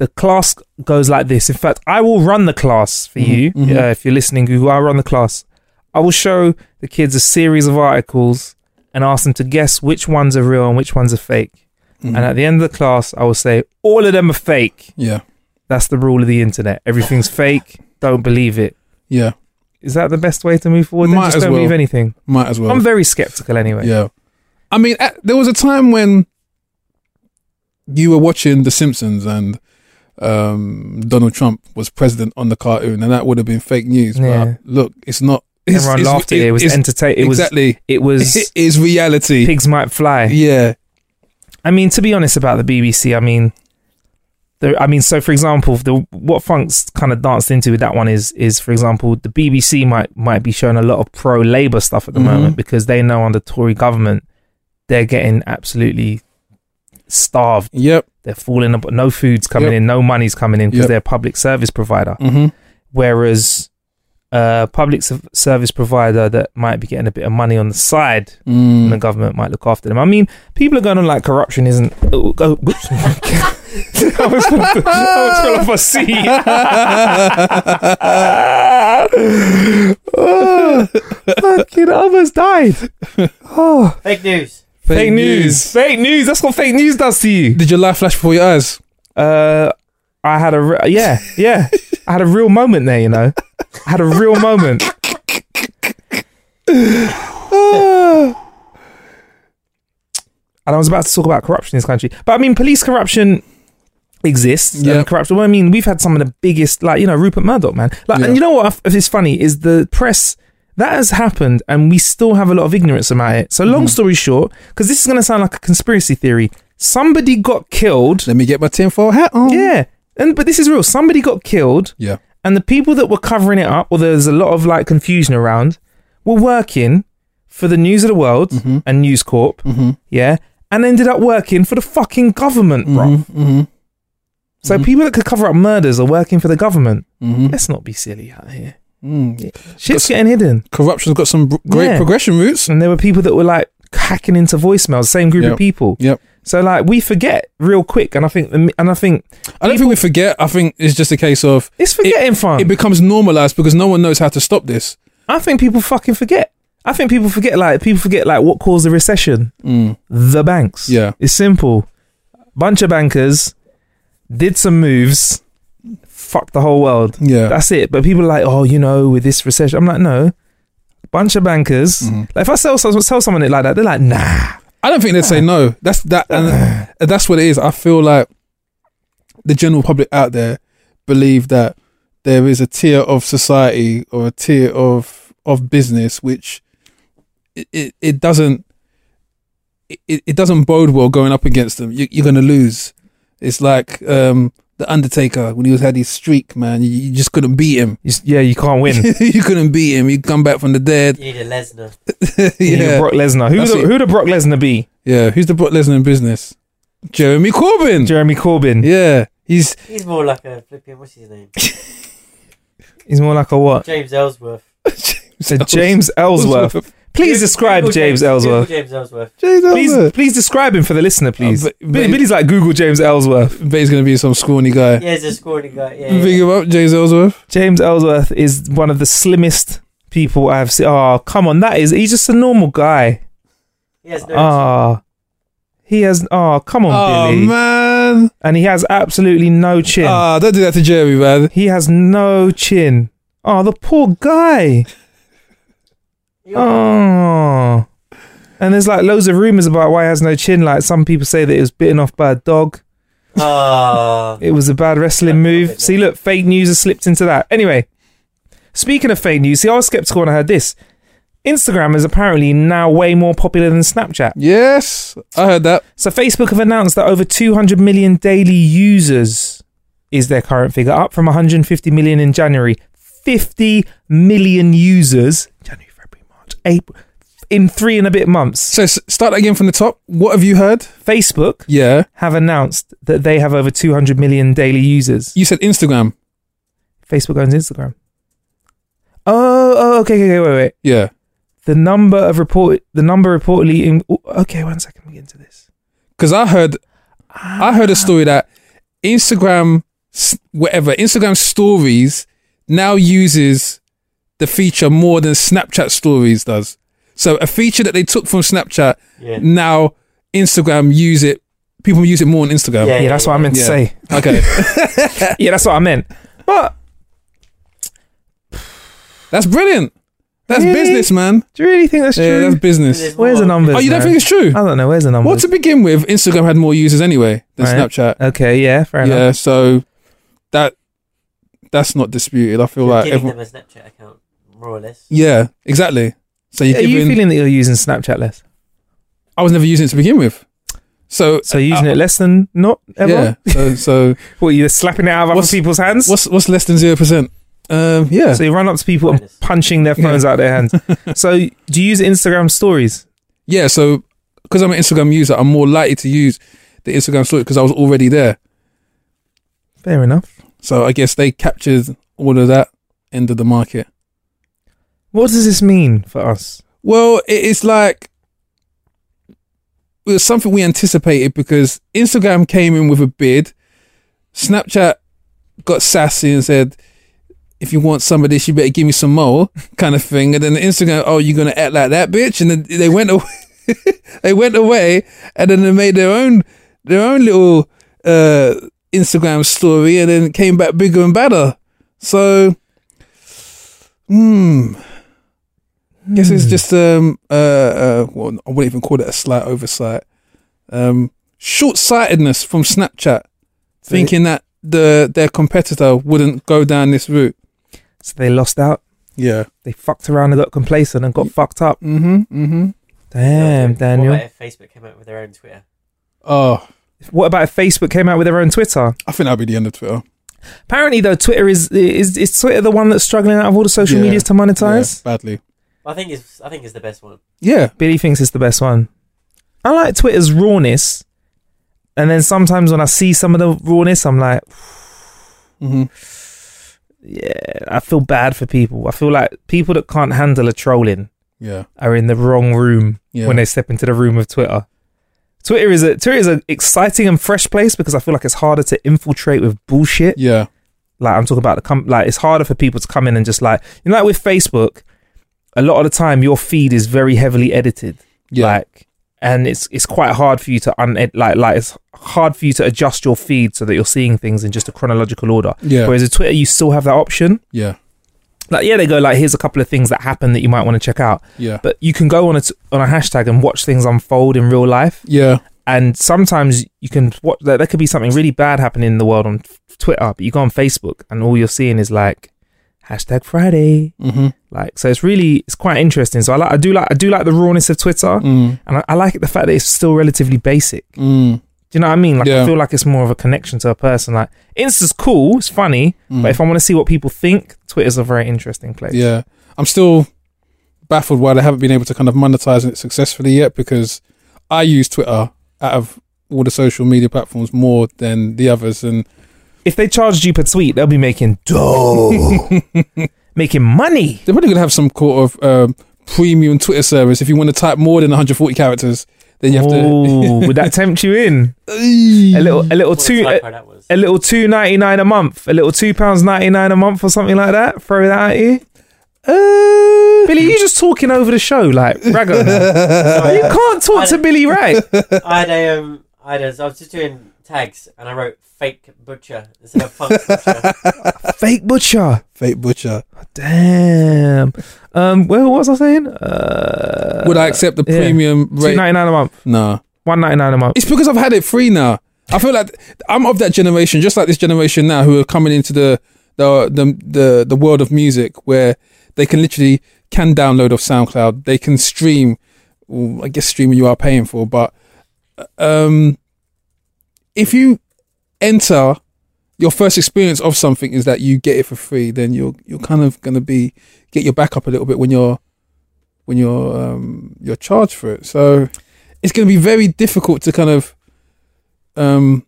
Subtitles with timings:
[0.00, 1.50] The class goes like this.
[1.50, 3.52] In fact, I will run the class for you.
[3.52, 3.76] mhm.
[3.76, 5.44] Uh, if you're listening, Google, I'll run the class.
[5.92, 8.56] I will show the kids a series of articles
[8.94, 11.66] and ask them to guess which ones are real and which ones are fake.
[12.02, 12.16] Mhm.
[12.16, 14.92] And at the end of the class, I will say, all of them are fake.
[14.96, 15.20] yeah,
[15.68, 16.80] That's the rule of the internet.
[16.86, 17.78] Everything's fake.
[18.00, 18.74] Don't believe it.
[19.08, 19.32] yeah,
[19.82, 21.10] Is that the best way to move forward?
[21.10, 21.58] Might just as don't well.
[21.60, 22.14] believe anything.
[22.26, 22.70] might as well.
[22.70, 23.86] I'm very skeptical anyway.
[23.86, 24.08] Yeah.
[24.72, 26.26] I mean, at, there was a time when
[27.86, 29.58] you were watching The Simpsons and
[30.20, 34.18] um, Donald Trump was president on the cartoon, and that would have been fake news.
[34.18, 34.56] Yeah.
[34.64, 35.44] But look, it's not.
[35.66, 36.46] It's, Everyone it's- laughed at it.
[36.48, 37.18] It was entertaining.
[37.24, 37.78] It was exactly.
[37.88, 39.46] It was It is reality.
[39.46, 40.24] pigs might fly.
[40.24, 40.74] Yeah.
[41.64, 43.52] I mean, to be honest about the BBC, I mean,
[44.60, 47.94] the, I mean, so for example, the what Funk's kind of danced into with that
[47.94, 51.40] one is is for example, the BBC might might be showing a lot of pro
[51.40, 52.24] Labour stuff at the Mhm.
[52.24, 54.24] moment because they know under Tory government
[54.88, 56.20] they're getting absolutely
[57.08, 57.70] starved.
[57.72, 58.06] Yep.
[58.22, 58.90] They're falling up.
[58.90, 59.76] No food's coming Yep.
[59.78, 59.86] in.
[59.86, 60.88] No money's coming in because Yep.
[60.88, 62.16] they're a public service provider.
[62.20, 62.46] Mm-hmm.
[62.92, 63.68] Whereas
[64.32, 65.02] a public
[65.32, 68.84] service provider that might be getting a bit of money on the side Mm.
[68.84, 69.98] and the government might look after them.
[69.98, 71.92] I mean, people are going on like corruption isn't.
[72.12, 72.86] Oh, oh, whoops.
[72.90, 76.16] I was going to off a seat.
[80.16, 80.86] oh,
[81.40, 82.74] fucking almost died.
[83.52, 84.64] Oh, Fake news.
[84.96, 85.72] Fake, news.
[85.72, 86.26] Fake news.
[86.26, 87.54] That's what fake news does to you.
[87.54, 88.80] Did your life flash before your eyes?
[89.16, 89.72] Uh,
[90.22, 91.68] I had a re- yeah, yeah.
[92.06, 93.00] I had a real moment there.
[93.00, 93.32] You know,
[93.86, 94.82] I had a real moment.
[96.70, 98.34] and
[100.66, 102.10] I was about to talk about corruption in this country.
[102.24, 103.42] But I mean, police corruption
[104.24, 104.82] exists.
[104.82, 105.02] Yeah.
[105.04, 105.36] Corruption.
[105.36, 107.90] Well, I mean, we've had some of the biggest, like you know, Rupert Murdoch, man.
[108.08, 108.26] Like, Yeah.
[108.26, 108.80] and you know what?
[108.84, 110.36] It's funny is the press
[110.80, 113.52] that has happened, and we still have a lot of ignorance about it.
[113.52, 113.72] So, Mm-hmm.
[113.74, 117.70] long story short, because this is going to sound like a conspiracy theory, somebody got
[117.70, 118.26] killed.
[118.26, 119.50] Let me get my tinfoil hat on.
[119.50, 119.84] Yeah,
[120.16, 120.82] and but this is real.
[120.82, 122.16] Somebody got killed Yeah.
[122.44, 125.34] and the people that were covering it up, or there's a lot of like confusion
[125.34, 125.78] around,
[126.24, 127.04] were working
[127.46, 128.78] for the News of the World Mm-hmm.
[128.86, 129.62] and News Corp,
[130.10, 130.36] yeah,
[130.70, 133.06] and ended up working for the fucking government, bro.
[133.06, 133.62] Mm-hmm.
[134.62, 137.06] So people that could cover up murders are working for the government.
[137.22, 137.46] Mm-hmm.
[137.46, 138.76] Let's not be silly out here.
[139.04, 139.50] Mm.
[139.78, 141.96] Shit's getting hidden, Corruption's got some br- great Yeah.
[141.96, 142.68] progression routes.
[142.68, 145.06] and there were people that were like hacking into voicemails.
[145.06, 145.52] Same group Yep.
[145.52, 145.96] of people.
[146.00, 146.20] Yep.
[146.42, 149.24] So like we forget real quick, and I think and I think
[149.60, 150.36] I don't think we forget.
[150.38, 152.60] I think it's just a case of it's forgetting fun.
[152.60, 154.96] it becomes normalized because no one knows how to stop this.
[155.28, 156.52] I think people fucking forget.
[156.84, 159.52] I think people forget like people forget like what caused the recession.
[159.62, 159.96] Mm.
[160.08, 160.88] The banks.
[160.88, 161.12] Yeah.
[161.20, 161.86] It's simple.
[162.56, 163.54] Bunch of bankers
[164.34, 165.42] did some moves,
[166.30, 167.16] fucked the whole world.
[167.20, 167.48] Yeah.
[167.48, 167.90] That's it.
[167.90, 170.32] But people are like, oh, you know, with this recession, I'm like, no.
[171.10, 172.00] Bunch of bankers.
[172.00, 172.20] Mm-hmm.
[172.34, 174.52] Like if I sell sell someone it like that, they're like, nah.
[174.82, 175.74] I don't think they'd say no.
[175.82, 177.58] That's that, and that's what it is.
[177.58, 178.28] I feel like
[179.44, 180.58] the general public out there
[181.06, 181.76] believe that
[182.22, 186.62] there is a tier of society or a tier of of business which
[187.56, 188.64] it it, it doesn't
[189.88, 191.90] it, it doesn't bode well going up against them.
[191.90, 192.94] You, you're going to lose.
[193.40, 196.82] It's like um, the Undertaker when he was had his streak, man.
[196.82, 197.98] You, you just couldn't beat him.
[198.02, 198.96] You yeah, you can't win.
[199.20, 200.08] you couldn't beat him.
[200.08, 201.18] He'd come back from the dead.
[201.18, 201.96] You need a Lesnar.
[202.58, 203.50] You need yeah, Brock Lesnar.
[203.50, 204.88] Who the, who the Brock Lesnar be?
[205.04, 205.30] yeah.
[205.30, 206.56] Who's the Brock Lesnar in business?
[207.10, 208.06] Jeremy Corbyn.
[208.06, 208.84] Jeremy Corbyn.
[208.84, 210.98] Yeah, he's He's more like a flipping.
[210.98, 211.48] What's his name?
[213.06, 213.86] He's more like a what?
[213.86, 214.62] James Ellsworth.
[215.40, 216.92] So James Ellsworth.
[217.12, 218.68] Please Google- describe Google James Google Ellsworth.
[218.68, 219.36] James Ellsworth.
[219.36, 220.14] James Please, Ellsworth.
[220.14, 221.66] please describe him for the listener, please.
[221.66, 223.58] Uh, but- Billy- but- Billy's like Google James Ellsworth.
[223.68, 224.94] Bet he's going to be some scrawny guy.
[224.98, 225.94] Yeah, he's a scoring guy.
[226.00, 226.44] Yeah, Think yeah.
[226.44, 227.44] about James Ellsworth.
[227.48, 230.86] James Ellsworth is one of the slimmest people I've seen.
[230.86, 233.20] Oh, come on, that is he's just a normal guy.
[234.02, 234.34] He has no.
[234.36, 235.02] Ah,
[235.84, 236.26] he has.
[236.30, 237.46] Oh, come on, Oh, Billy.
[237.46, 238.30] man.
[238.40, 240.06] And he has absolutely no chin.
[240.08, 241.50] Ah, don't do that to Jeremy, man.
[241.52, 243.10] he has no chin.
[243.44, 244.84] Oh, the poor guy.
[246.56, 247.86] Oh.
[248.58, 250.62] And there's like loads of rumors about why he has no chin.
[250.62, 252.80] Like some people say that it was bitten off by a dog.
[253.38, 254.38] Ah.
[254.40, 255.80] It was a bad wrestling move.
[255.80, 257.46] See, look, fake news has slipped into that.
[257.50, 257.86] Anyway,
[258.72, 260.74] speaking of fake news, see, I was skeptical when I heard this.
[261.44, 264.32] Instagram is apparently now way more popular than Snapchat.
[264.36, 265.84] Yes, I heard that.
[265.96, 269.62] So Facebook have announced that over 200 million daily users
[270.10, 272.76] is their current figure, up from 150 million in January.
[273.24, 275.89] 50 million users, January, February, March,
[276.64, 276.96] April,
[277.48, 278.60] in three and a bit months.
[278.60, 280.00] So s- start again from the top.
[280.06, 280.80] What have you heard?
[280.80, 282.04] Facebook Yeah.
[282.14, 285.36] have announced that they have over 200 million daily users.
[285.36, 286.12] You said Instagram.
[287.08, 287.94] Facebook owns Instagram.
[289.26, 290.72] Oh, oh, okay, okay, okay, wait, wait.
[290.82, 291.08] Yeah.
[291.64, 294.02] The number of report, the number reportedly in.
[294.08, 295.70] oh, Okay, one second, we get into this.
[296.16, 296.76] Because I heard,
[297.30, 297.96] I heard a ah.
[297.96, 298.48] story that
[299.04, 299.82] Instagram,
[300.14, 302.26] s- whatever Instagram stories
[302.66, 303.79] now uses
[304.40, 306.76] the feature more than Snapchat stories does.
[307.14, 309.38] So a feature that they took from Snapchat, Yeah.
[309.40, 309.94] now
[310.34, 311.40] Instagram use it.
[311.82, 312.86] People use it more on Instagram.
[312.88, 312.98] Yeah.
[313.00, 313.94] Yeah, that's what I meant to say.
[314.12, 314.40] Okay,
[315.38, 316.06] Yeah, that's what I meant.
[316.46, 316.74] But
[319.30, 319.92] that's brilliant.
[320.46, 320.74] That's Really?
[320.80, 321.44] business, man.
[321.54, 322.50] do you really think that's Yeah, true?
[322.50, 323.14] that's business.
[323.14, 323.54] Where's the more.
[323.58, 323.76] numbers?
[323.76, 324.08] Oh, you don't man?
[324.08, 324.48] think it's true?
[324.48, 324.88] I don't know.
[324.88, 325.28] Where's the numbers?
[325.30, 327.76] Well, to begin with, Instagram had more users anyway than Right.
[327.76, 328.20] Snapchat.
[328.20, 329.18] Okay, yeah, fair yeah, enough.
[329.18, 329.84] Yeah, so
[330.50, 330.74] that
[331.70, 332.60] that's not disputed.
[332.60, 334.18] I feel You're like giving everyone, them a Snapchat account,
[334.60, 335.06] more or less.
[335.08, 336.14] yeah, exactly.
[336.52, 337.08] So you're Are you giving.
[337.08, 338.42] feeling that you're using Snapchat less?
[339.36, 340.44] I was never using it to begin with.
[341.08, 343.36] So So you're using uh, it less than not ever?
[343.46, 343.52] Yeah.
[343.52, 346.08] So so What, you're slapping it out of other What's- people's hands?
[346.08, 347.30] what's what's less than zero percent?
[347.68, 348.32] Um, yeah.
[348.34, 349.36] So you run up to people and Minus.
[349.40, 350.74] punching their phones out of their hands.
[351.20, 353.06] so do you use Instagram stories?
[353.46, 353.66] yeah.
[353.68, 354.02] So
[354.42, 356.40] because I'm an Instagram user, I'm more likely to use
[356.84, 358.38] the Instagram story because I was already there.
[359.76, 360.40] Fair enough.
[360.60, 362.68] So I guess they captured all of that
[363.12, 363.86] end of the market.
[365.12, 366.62] What does this mean for us?
[366.82, 368.10] Well, it's like
[370.06, 373.52] it was something we anticipated because Instagram came in with a bid.
[374.34, 374.94] Snapchat
[375.64, 376.76] got sassy and said,
[377.58, 380.34] "If you want some of this, you better give me some more," kind of thing.
[380.34, 383.10] And then the Instagram, "Oh, you're gonna act like that, bitch?" And then they went
[383.10, 383.24] away.
[384.22, 385.04] they went away,
[385.36, 386.44] and then they made their own
[386.84, 387.68] their own little
[388.04, 388.54] uh,
[388.92, 391.56] Instagram story, and then came back bigger and better.
[391.98, 392.56] So,
[394.08, 394.74] hmm.
[396.14, 400.02] Guess it's just um uh, uh well I wouldn't even call it a slight oversight.
[400.70, 403.22] Um short sightedness from Snapchat,
[403.82, 407.36] thinking that the their competitor wouldn't go down this route.
[408.02, 408.82] So they lost out.
[409.16, 409.44] Yeah.
[409.64, 411.80] They fucked around and got complacent and got fucked up.
[411.80, 412.16] Mm-hmm.
[412.44, 412.70] Mm-hmm.
[413.10, 414.14] Damn, What Daniel.
[414.14, 415.64] about if Facebook came out with their own Twitter?
[416.24, 416.66] Oh,
[417.10, 418.94] What about if Facebook came out with their own Twitter?
[419.06, 420.02] I think that'd be the end of Twitter.
[420.64, 423.68] Apparently, though, Twitter is is is Twitter the one that's struggling out of all the
[423.68, 424.04] social Yeah.
[424.04, 425.02] medias to monetize.
[425.04, 425.40] Yeah, badly.
[425.86, 427.18] I think it's I think it's the best one.
[427.40, 427.68] Yeah.
[427.78, 428.88] Billy thinks it's the best one.
[429.64, 431.04] I like Twitter's rawness,
[431.96, 434.42] and then sometimes when I see some of the rawness, I'm like,
[435.60, 435.84] Mm-hmm.
[437.02, 438.88] yeah, I feel bad for people.
[438.88, 441.64] I feel like people that can't handle a trolling Yeah.
[441.78, 443.26] are in the wrong room Yeah.
[443.26, 444.66] when they step into the room of Twitter.
[445.42, 448.34] Twitter is a Twitter is an exciting and fresh place because I feel like it's
[448.34, 450.18] harder to infiltrate with bullshit.
[450.18, 450.46] Yeah.
[450.98, 453.24] Like I'm talking about the com- like it's harder for people to come in and
[453.24, 454.82] just like you know like with Facebook,
[455.56, 457.98] a lot of the time your feed is very heavily edited.
[458.30, 458.46] Yeah.
[458.46, 458.86] Like
[459.22, 462.52] and it's it's quite hard for you to un like like it's hard for you
[462.54, 465.54] to adjust your feed so that you're seeing things in just a chronological order.
[465.62, 465.86] Yeah.
[465.86, 467.40] Whereas with Twitter you still have that option.
[467.52, 467.76] Yeah.
[468.50, 470.62] Like yeah, they go like here's a couple of things that happen that you might
[470.62, 471.22] want to check out.
[471.38, 471.58] Yeah.
[471.62, 474.48] But you can go on a t- on a hashtag and watch things unfold in
[474.48, 475.00] real life.
[475.04, 475.38] Yeah.
[475.66, 479.04] And sometimes you can watch that there could be something really bad happening in the
[479.04, 479.42] world on
[479.78, 482.32] Twitter, but you go on Facebook and all you're seeing is like
[482.88, 483.94] hashtag Friday.
[484.00, 484.28] Mm-hmm.
[484.50, 486.22] Like so, it's really it's quite interesting.
[486.22, 488.58] So I like I do like I do like the rawness of Twitter, Mm.
[488.66, 490.90] and I, I like the fact that it's still relatively basic.
[490.92, 491.40] Mm.
[491.70, 492.18] Do you know what I mean?
[492.18, 492.42] Like Yeah.
[492.42, 494.14] I feel like it's more of a connection to a person.
[494.14, 496.22] Like Insta's cool, it's funny, Mm.
[496.22, 498.92] but if I want to see what people think, Twitter's a very interesting place.
[498.94, 499.22] Yeah.
[499.56, 500.06] I'm still
[500.88, 504.00] baffled why they haven't been able to kind of monetize it successfully yet because
[504.50, 509.06] I use Twitter out of all the social media platforms more than the others and
[509.64, 512.10] if they charged you per tweet, they'll be making dough,
[513.34, 514.20] making money.
[514.24, 517.22] They're probably gonna have some sort of um, premium Twitter service.
[517.22, 519.06] If you want to type more than 140 characters,
[519.40, 521.54] then you have Oh, would that tempt you in?
[521.68, 525.52] A little, a little What two, a, a little two ninety nine a month, a
[525.54, 527.82] little two pounds ninety nine a month or something like that.
[527.82, 528.60] Throw that at you.
[529.22, 532.38] Uh, Billy, you just talking over the show like raggo.
[533.34, 534.82] you can't talk to Billy right.
[535.24, 538.38] I had a um, I had a, I was just doing tags and I wrote
[538.42, 540.72] fake butcher instead of funk butcher.
[541.36, 542.24] Fake butcher.
[542.34, 543.02] Fake butcher.
[543.34, 544.52] Damn.
[544.92, 545.28] Um.
[545.28, 546.06] Well, what was I saying?
[546.08, 548.76] Uh, Would I accept the premium two rate?
[548.76, 549.46] ninety nine a month.
[549.46, 549.80] No.
[550.04, 550.76] One ninety nine a month.
[550.76, 551.98] It's because I've had it free now.
[552.32, 555.52] I feel like I'm of that generation, just like this generation now, who are coming
[555.52, 556.00] into the
[556.36, 558.76] the the the, the world of music, where
[559.14, 561.44] they can literally can download off SoundCloud.
[561.44, 562.36] They can stream.
[562.88, 564.74] well, I guess streaming you are paying for, but
[565.58, 566.18] um,
[567.36, 567.78] if you
[568.40, 568.96] enter
[569.60, 572.78] your first experience of something is that you get it for free, then you're you're
[572.78, 573.74] kind of gonna be
[574.10, 575.38] get your back up a little bit when you're
[576.24, 578.24] when you're um you're charged for it.
[578.24, 578.68] So
[579.22, 580.94] it's gonna be very difficult to kind of
[581.96, 582.46] um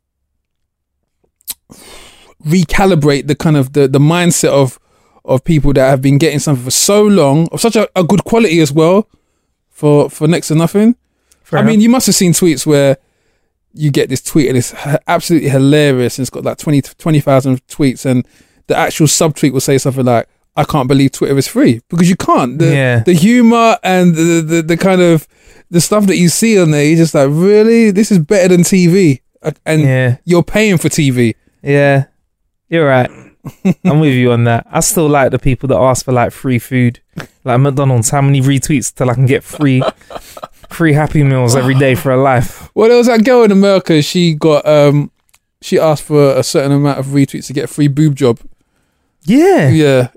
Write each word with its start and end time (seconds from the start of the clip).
recalibrate 2.46 3.26
the 3.26 3.34
kind 3.34 3.58
of 3.58 3.74
the 3.74 3.86
the 3.86 3.98
mindset 3.98 4.48
of 4.50 4.78
of 5.26 5.44
people 5.44 5.74
that 5.74 5.90
have 5.90 6.00
been 6.00 6.16
getting 6.16 6.38
something 6.38 6.64
for 6.64 6.70
so 6.70 7.02
long 7.02 7.46
of 7.52 7.60
such 7.60 7.76
a, 7.76 7.88
a 7.94 8.02
good 8.02 8.24
quality 8.24 8.58
as 8.60 8.72
well 8.72 9.06
for 9.68 10.08
for 10.08 10.26
next 10.26 10.48
to 10.48 10.54
nothing. 10.54 10.96
Fair 11.42 11.58
I 11.58 11.62
mean, 11.62 11.82
you 11.82 11.90
must 11.90 12.06
have 12.06 12.14
seen 12.14 12.32
tweets 12.32 12.64
where 12.64 12.96
you 13.74 13.90
get 13.90 14.08
this 14.08 14.22
tweet 14.22 14.48
and 14.48 14.56
it's 14.58 14.74
absolutely 15.06 15.48
hilarious 15.48 16.18
and 16.18 16.24
it's 16.24 16.30
got 16.30 16.44
like 16.44 16.58
20 16.58 16.82
20,000 16.82 17.66
tweets 17.66 18.04
and 18.06 18.26
the 18.66 18.76
actual 18.76 19.06
subtweet 19.06 19.52
will 19.52 19.60
say 19.60 19.78
something 19.78 20.04
like 20.04 20.28
I 20.54 20.64
can't 20.64 20.86
believe 20.88 21.12
Twitter 21.12 21.36
is 21.38 21.48
free 21.48 21.80
because 21.88 22.08
you 22.10 22.16
can't. 22.16 22.58
The 22.58 22.66
Yeah. 22.74 22.98
the 23.00 23.14
humor 23.14 23.78
and 23.82 24.14
the, 24.14 24.42
the 24.46 24.62
the 24.62 24.76
kind 24.76 25.00
of 25.00 25.26
the 25.70 25.80
stuff 25.80 26.06
that 26.06 26.16
you 26.18 26.28
see 26.28 26.60
on 26.60 26.70
there, 26.72 26.84
you're 26.84 26.98
just 26.98 27.14
like, 27.14 27.28
really, 27.30 27.90
this 27.90 28.12
is 28.12 28.18
better 28.18 28.48
than 28.48 28.60
TV, 28.62 29.20
and 29.64 29.80
Yeah. 29.80 30.16
you're 30.26 30.42
paying 30.42 30.76
for 30.76 30.90
TV. 30.90 31.34
Yeah, 31.62 32.04
you're 32.68 32.86
right. 32.86 33.10
I'm 33.84 33.98
with 34.00 34.12
you 34.12 34.30
on 34.32 34.44
that. 34.44 34.66
I 34.70 34.80
still 34.80 35.08
like 35.08 35.30
the 35.30 35.38
people 35.38 35.68
that 35.70 35.78
ask 35.78 36.04
for 36.04 36.12
like 36.12 36.30
free 36.32 36.58
food, 36.58 37.00
like 37.44 37.58
McDonald's. 37.58 38.10
How 38.10 38.20
many 38.20 38.42
retweets 38.42 38.94
till 38.94 39.08
I 39.10 39.14
can 39.14 39.24
get 39.26 39.42
free, 39.42 39.82
free 40.74 40.92
Happy 40.92 41.22
Meals 41.22 41.54
every 41.56 41.74
day 41.74 41.94
for 41.94 42.10
a 42.12 42.22
life? 42.22 42.68
Well, 42.74 42.88
there 42.88 42.96
was 42.98 43.06
that 43.06 43.24
girl 43.24 43.42
in 43.44 43.52
America. 43.52 44.00
She 44.02 44.34
got 44.34 44.66
um, 44.66 45.10
she 45.60 45.78
asked 45.78 46.04
for 46.04 46.30
a 46.36 46.42
certain 46.42 46.72
amount 46.72 46.98
of 46.98 47.06
retweets 47.06 47.46
to 47.48 47.52
get 47.52 47.64
a 47.64 47.66
free 47.68 47.88
boob 47.88 48.14
job. 48.16 48.40
Yeah, 49.24 49.68
Yeah, 49.68 50.08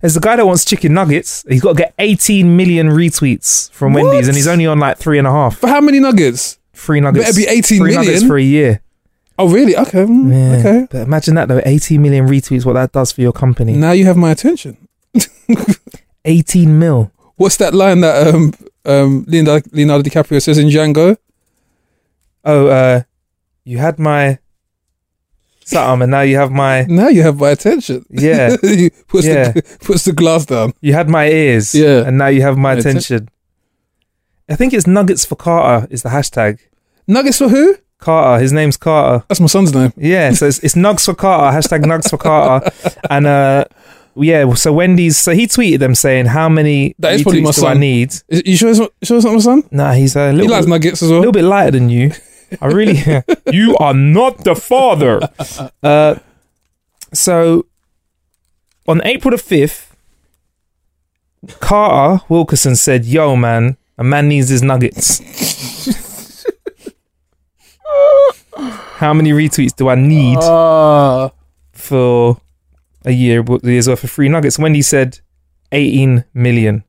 there's 0.00 0.16
a 0.16 0.20
guy 0.20 0.36
that 0.36 0.46
wants 0.46 0.64
chicken 0.64 0.92
nuggets. 0.94 1.44
He's 1.48 1.62
got 1.62 1.76
to 1.76 1.82
get 1.84 1.94
18 1.98 2.56
million 2.56 2.88
retweets 2.88 3.70
from 3.70 3.94
What? 3.94 4.04
Wendy's, 4.04 4.28
and 4.28 4.36
he's 4.36 4.46
only 4.48 4.66
on 4.66 4.78
like 4.78 4.98
three 4.98 5.18
and 5.18 5.26
a 5.26 5.30
half. 5.30 5.56
for 5.58 5.68
how 5.68 5.80
many 5.80 6.00
nuggets? 6.00 6.58
Free 6.72 7.00
nuggets. 7.00 7.24
Better 7.26 7.36
be 7.36 7.46
18 7.46 7.78
free 7.80 7.94
nuggets 7.94 8.22
for 8.24 8.36
a 8.36 8.42
year. 8.42 8.82
Oh, 9.38 9.48
really? 9.48 9.76
Okay, 9.76 10.04
mm, 10.04 10.30
Yeah. 10.30 10.58
okay. 10.58 10.86
But 10.90 11.02
imagine 11.06 11.34
that 11.36 11.48
though, 11.48 11.62
18 11.64 12.02
million 12.02 12.26
retweets. 12.26 12.64
What 12.66 12.74
that 12.74 12.92
does 12.92 13.12
for 13.12 13.20
your 13.22 13.32
company? 13.32 13.72
Now 13.74 13.92
you 13.92 14.04
have 14.04 14.16
my 14.16 14.30
attention. 14.32 14.76
18 16.24 16.78
mil. 16.78 17.10
What's 17.36 17.56
that 17.58 17.74
line 17.74 18.00
that 18.00 18.26
um 18.34 18.52
um 18.84 19.24
Leonardo, 19.28 19.68
Leonardo 19.72 20.08
DiCaprio 20.08 20.40
says 20.42 20.58
in 20.58 20.68
Django? 20.68 21.16
Oh, 22.44 22.66
uh, 22.66 23.02
you 23.64 23.78
had 23.78 23.98
my 23.98 24.38
something, 25.64 26.02
and 26.02 26.10
now 26.10 26.20
you 26.20 26.36
have 26.36 26.50
my 26.52 26.84
Now 26.84 27.08
you 27.08 27.22
have 27.22 27.38
my 27.38 27.50
attention. 27.50 28.04
yeah. 28.10 28.56
Puts 29.08 29.26
Yeah. 29.26 29.52
the 29.52 29.62
puts 29.80 30.04
the 30.04 30.12
glass 30.12 30.46
down. 30.46 30.72
You 30.80 30.92
had 30.92 31.08
my 31.08 31.26
ears, 31.28 31.74
Yeah. 31.74 32.06
and 32.06 32.18
now 32.18 32.26
you 32.28 32.42
have 32.42 32.56
my 32.56 32.74
My 32.74 32.78
atten- 32.78 32.90
attention. 32.98 33.28
I 34.48 34.56
think 34.56 34.74
it's 34.74 34.86
Nuggets 34.86 35.24
for 35.24 35.36
Carter 35.36 35.86
is 35.90 36.02
the 36.02 36.10
hashtag. 36.10 36.58
Nuggets 37.06 37.38
for 37.38 37.48
who? 37.48 37.76
Carter, 37.98 38.42
his 38.42 38.52
name's 38.52 38.76
Carter. 38.76 39.24
That's 39.28 39.40
my 39.40 39.46
son's 39.46 39.72
name. 39.74 39.92
Yeah, 39.96 40.32
so 40.32 40.46
it's, 40.46 40.58
it's 40.58 40.74
Nugs 40.74 41.06
for 41.06 41.14
Carter, 41.14 41.56
hashtag 41.56 41.84
Nugs 41.84 42.10
for 42.10 42.18
Carter, 42.18 42.70
and 43.10 43.26
uh, 43.26 43.64
yeah. 44.16 44.52
So 44.54 44.72
Wendy's, 44.72 45.16
so 45.18 45.32
he 45.32 45.46
tweeted 45.46 45.78
them 45.78 45.94
saying, 45.94 46.26
"How 46.26 46.48
many 46.48 46.94
That 46.98 47.14
is 47.14 47.22
probably 47.22 47.40
my 47.42 47.50
do 47.52 47.60
I 47.66 47.72
son. 47.72 47.80
need?" 47.80 48.08
Is, 48.28 48.42
you 48.44 48.56
sure 48.56 48.70
it's 48.70 48.78
not, 48.78 48.90
sure 49.02 49.16
it's 49.16 49.24
not 49.26 49.34
my 49.34 49.40
son? 49.40 49.62
Nah, 49.70 49.92
he's 49.92 50.16
a 50.16 50.30
He 50.30 50.36
little, 50.36 50.50
likes 50.52 50.66
bit, 50.66 50.70
nuggets 50.70 51.02
as 51.02 51.08
a 51.10 51.12
well. 51.12 51.20
little 51.20 51.32
bit 51.32 51.44
lighter 51.44 51.72
than 51.72 51.88
you. 51.88 52.12
I 52.60 52.66
really, 52.68 53.00
you 53.52 53.76
are 53.78 53.94
not 53.94 54.44
the 54.44 54.54
father. 54.54 55.20
Uh, 55.82 56.16
so 57.12 57.66
on 58.88 59.00
April 59.04 59.30
the 59.32 59.38
fifth, 59.38 59.94
Carter 61.60 62.24
Wilkerson 62.28 62.74
said, 62.76 63.04
"Yo, 63.04 63.36
man, 63.36 63.76
a 63.98 64.04
man 64.04 64.28
needs 64.28 64.48
his 64.48 64.62
nuggets." 64.62 65.20
How 68.96 69.12
many 69.12 69.32
retweets 69.32 69.74
do 69.76 69.88
I 69.88 69.94
need 69.96 70.38
Ah, 70.40 71.30
for 71.72 72.38
a 73.04 73.12
year 73.12 73.44
year's 73.62 73.88
worth 73.88 74.04
of 74.04 74.10
free 74.10 74.28
nuggets? 74.28 74.58
Wendy 74.58 74.82
said 74.82 75.20
18 75.72 76.24
million. 76.34 76.84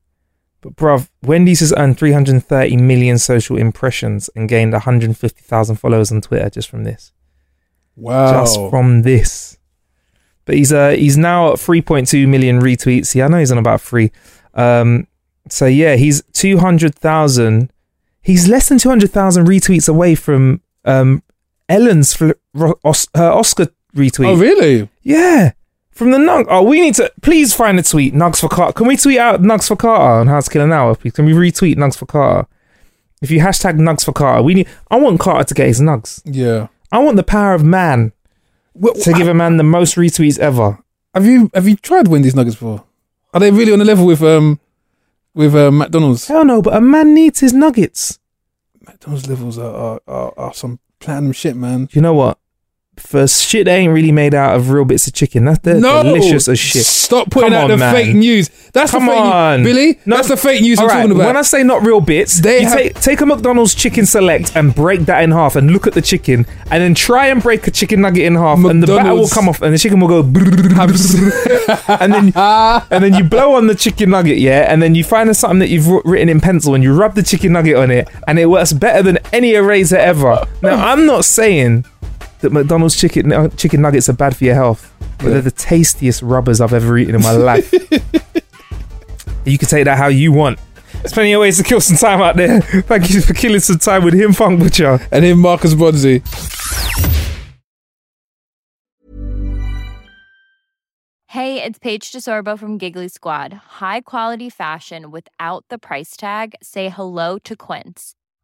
But 0.61 0.75
bruv, 0.75 1.09
Wendy's 1.21 1.59
has 1.59 1.73
earned 1.77 1.97
330 1.99 2.77
million 2.77 3.17
social 3.19 3.57
impressions 3.57 4.29
and 4.35 4.49
gained 4.49 4.73
150,000 4.73 5.75
followers 5.75 6.11
on 6.11 6.21
Twitter 6.21 6.49
just 6.49 6.69
from 6.69 6.83
this. 6.83 7.11
wow. 7.95 8.31
Just 8.31 8.59
from 8.71 9.03
this. 9.03 9.57
But 10.45 10.55
he's 10.55 10.71
uh 10.71 10.91
he's 10.91 11.17
now 11.17 11.51
at 11.53 11.57
3.2 11.59 12.27
million 12.27 12.59
retweets. 12.59 13.15
Yeah, 13.15 13.25
I 13.25 13.27
know 13.29 13.39
he's 13.39 13.51
on 13.51 13.57
about 13.57 13.81
three. 13.81 14.11
Um, 14.53 15.07
so 15.49 15.65
yeah, 15.65 15.95
he's 15.95 16.21
200,000. 16.33 17.71
He's 18.21 18.47
less 18.47 18.69
than 18.69 18.77
200,000 18.77 19.45
retweets 19.47 19.89
away 19.89 20.15
from 20.15 20.61
um 20.83 21.23
Ellen's 21.67 22.19
Os- 22.83 23.07
her 23.15 23.31
Oscar 23.31 23.67
retweet. 23.95 24.27
oh, 24.27 24.35
really? 24.37 24.87
Yeah. 25.01 25.53
From 25.95 26.11
the 26.11 26.17
Nug. 26.17 26.45
Oh, 26.49 26.61
we 26.61 26.81
need 26.81 26.95
to 26.95 27.11
please 27.21 27.53
find 27.53 27.79
a 27.79 27.83
tweet. 27.83 28.13
Nugs 28.13 28.41
for 28.41 28.49
Carter. 28.49 28.73
Can 28.73 28.87
we 28.87 28.97
tweet 28.97 29.17
out 29.17 29.41
Nugs 29.41 29.67
for 29.67 29.77
Carter 29.77 30.19
on 30.19 30.27
How 30.27 30.41
to 30.41 30.49
Kill 30.49 30.61
an 30.61 30.73
Hour? 30.73 30.93
Please? 30.95 31.13
Can 31.13 31.25
we 31.25 31.31
retweet 31.31 31.77
Nugs 31.77 31.97
for 31.97 32.05
Carter? 32.05 32.47
If 33.21 33.31
you 33.31 33.39
hashtag 33.39 33.79
Nugs 33.79 34.03
for 34.03 34.11
Carter, 34.11 34.43
we 34.43 34.53
need. 34.55 34.67
I 34.91 34.97
want 34.97 35.21
Carter 35.21 35.45
to 35.45 35.53
get 35.53 35.67
his 35.67 35.79
nugs. 35.79 36.21
Yeah. 36.25 36.67
I 36.91 36.99
want 36.99 37.15
the 37.15 37.23
power 37.23 37.53
of 37.53 37.63
man 37.63 38.11
What, 38.73 38.97
to 38.97 39.13
give 39.13 39.27
a 39.29 39.33
man 39.33 39.55
the 39.57 39.63
most 39.63 39.95
retweets 39.95 40.37
ever. 40.37 40.79
have 41.13 41.25
you 41.25 41.49
have 41.53 41.67
you 41.67 41.77
tried 41.77 42.07
Wendy's 42.09 42.35
nuggets 42.35 42.55
before? 42.57 42.83
Are 43.33 43.39
they 43.39 43.51
really 43.51 43.71
on 43.71 43.79
the 43.79 43.85
level 43.85 44.05
with 44.05 44.21
um 44.21 44.59
with 45.33 45.55
uh, 45.55 45.71
McDonald's? 45.71 46.27
Hell 46.27 46.43
no, 46.45 46.61
but 46.61 46.75
a 46.75 46.81
man 46.81 47.13
needs 47.13 47.39
his 47.39 47.53
nuggets. 47.53 48.19
McDonald's 48.85 49.27
levels 49.29 49.57
are 49.57 49.73
are, 49.73 50.01
are, 50.07 50.33
are 50.37 50.53
some 50.53 50.79
platinum 50.99 51.31
shit, 51.31 51.55
man. 51.55 51.87
You 51.93 52.01
know 52.01 52.13
what? 52.13 52.37
For 52.97 53.27
shit 53.27 53.65
that 53.65 53.71
ain't 53.73 53.91
really 53.93 54.11
made 54.13 54.33
out 54.33 54.55
of 54.55 54.69
real 54.69 54.85
bits 54.85 55.05
of 55.05 55.13
chicken, 55.13 55.45
that's 55.45 55.59
they're 55.59 55.79
no, 55.79 56.01
delicious 56.01 56.47
as 56.47 56.57
shit. 56.57 56.85
Stop 56.85 57.29
putting 57.29 57.49
Come 57.49 57.57
out 57.57 57.63
on, 57.65 57.69
the 57.71 57.77
man. 57.77 57.93
fake 57.93 58.15
news. 58.15 58.49
That's 58.71 58.91
Come 58.91 59.05
the 59.05 59.11
fake 59.11 59.21
on. 59.21 59.63
news, 59.63 59.73
Billy. 59.75 59.99
No. 60.05 60.15
That's 60.15 60.29
the 60.29 60.37
fake 60.37 60.61
news 60.61 60.79
I'm 60.79 60.87
right, 60.87 60.93
talking 61.01 61.11
about. 61.11 61.25
When 61.27 61.37
I 61.37 61.41
say 61.41 61.63
not 61.63 61.83
real 61.85 61.99
bits, 61.99 62.39
They 62.39 62.61
you 62.61 62.67
have- 62.67 62.77
take, 62.77 62.99
take 63.01 63.21
a 63.21 63.25
McDonald's 63.25 63.75
chicken 63.75 64.05
select 64.05 64.55
and 64.55 64.73
break 64.73 65.01
that 65.01 65.23
in 65.23 65.31
half 65.31 65.55
and 65.57 65.71
look 65.71 65.87
at 65.87 65.93
the 65.93 66.01
chicken 66.01 66.45
and 66.71 66.81
then 66.81 66.95
try 66.95 67.27
and 67.27 67.43
break 67.43 67.67
a 67.67 67.71
chicken 67.71 68.01
nugget 68.01 68.23
in 68.23 68.35
half 68.35 68.63
and 68.63 68.81
the 68.81 68.87
batter 68.87 69.13
will 69.13 69.27
come 69.27 69.49
off 69.49 69.61
and 69.61 69.73
the 69.73 69.77
chicken 69.77 69.99
will 69.99 70.07
go 70.07 70.19
and 71.99 72.13
then 72.13 72.31
and 72.35 73.03
then 73.03 73.13
you 73.13 73.23
blow 73.23 73.55
on 73.55 73.67
the 73.67 73.75
chicken 73.75 74.09
nugget, 74.11 74.37
yeah, 74.37 74.71
and 74.71 74.81
then 74.81 74.95
you 74.95 75.03
find 75.03 75.35
something 75.35 75.59
that 75.59 75.69
you've 75.69 75.87
written 76.05 76.29
in 76.29 76.39
pencil 76.39 76.73
and 76.75 76.83
you 76.83 76.93
rub 76.93 77.15
the 77.15 77.23
chicken 77.23 77.53
nugget 77.53 77.75
on 77.75 77.91
it 77.91 78.07
and 78.27 78.39
it 78.39 78.45
works 78.47 78.73
better 78.73 79.03
than 79.03 79.17
any 79.33 79.53
eraser 79.53 79.97
ever. 79.97 80.45
Now, 80.61 80.75
I'm 80.91 81.05
not 81.05 81.25
saying 81.25 81.85
that 82.45 82.53
McDonald's 82.53 82.95
chicken 82.95 83.33
uh, 83.33 83.49
chicken 83.49 83.81
nuggets 83.81 84.07
are 84.07 84.13
bad 84.13 84.37
for 84.37 84.45
your 84.45 84.53
health, 84.53 84.93
but 85.17 85.25
yeah. 85.25 85.29
they're 85.31 85.41
the 85.41 85.51
tastiest 85.51 86.21
rubbers 86.21 86.61
I've 86.61 86.73
ever 86.73 86.95
eaten 86.95 87.15
in 87.15 87.21
my 87.21 87.31
life. 87.31 87.73
you 89.45 89.57
can 89.57 89.67
take 89.67 89.85
that 89.85 89.97
how 89.97 90.07
you 90.07 90.31
want. 90.31 90.59
There's 90.93 91.11
plenty 91.11 91.33
of 91.33 91.41
ways 91.41 91.57
to 91.57 91.63
kill 91.63 91.81
some 91.81 91.97
time 91.97 92.21
out 92.21 92.35
there. 92.35 92.61
Thank 92.61 93.09
you 93.09 93.21
for 93.21 93.33
killing 93.33 93.59
some 93.59 93.79
time 93.79 94.03
with 94.05 94.13
him, 94.13 94.31
Funk 94.31 94.59
Butcher. 94.59 94.99
And 95.11 95.25
him, 95.25 95.39
Marcus 95.39 95.73
Bronzy. 95.73 96.21
Hey, 101.27 101.61
it's 101.63 101.79
Paige 101.79 102.11
DeSorbo 102.11 102.57
from 102.57 102.77
Giggly 102.77 103.07
Squad. 103.07 103.53
High 103.53 104.01
quality 104.01 104.49
fashion 104.49 105.11
without 105.11 105.65
the 105.69 105.77
price 105.77 106.15
tag? 106.15 106.53
Say 106.61 106.89
hello 106.89 107.39
to 107.39 107.55
Quince. 107.55 108.15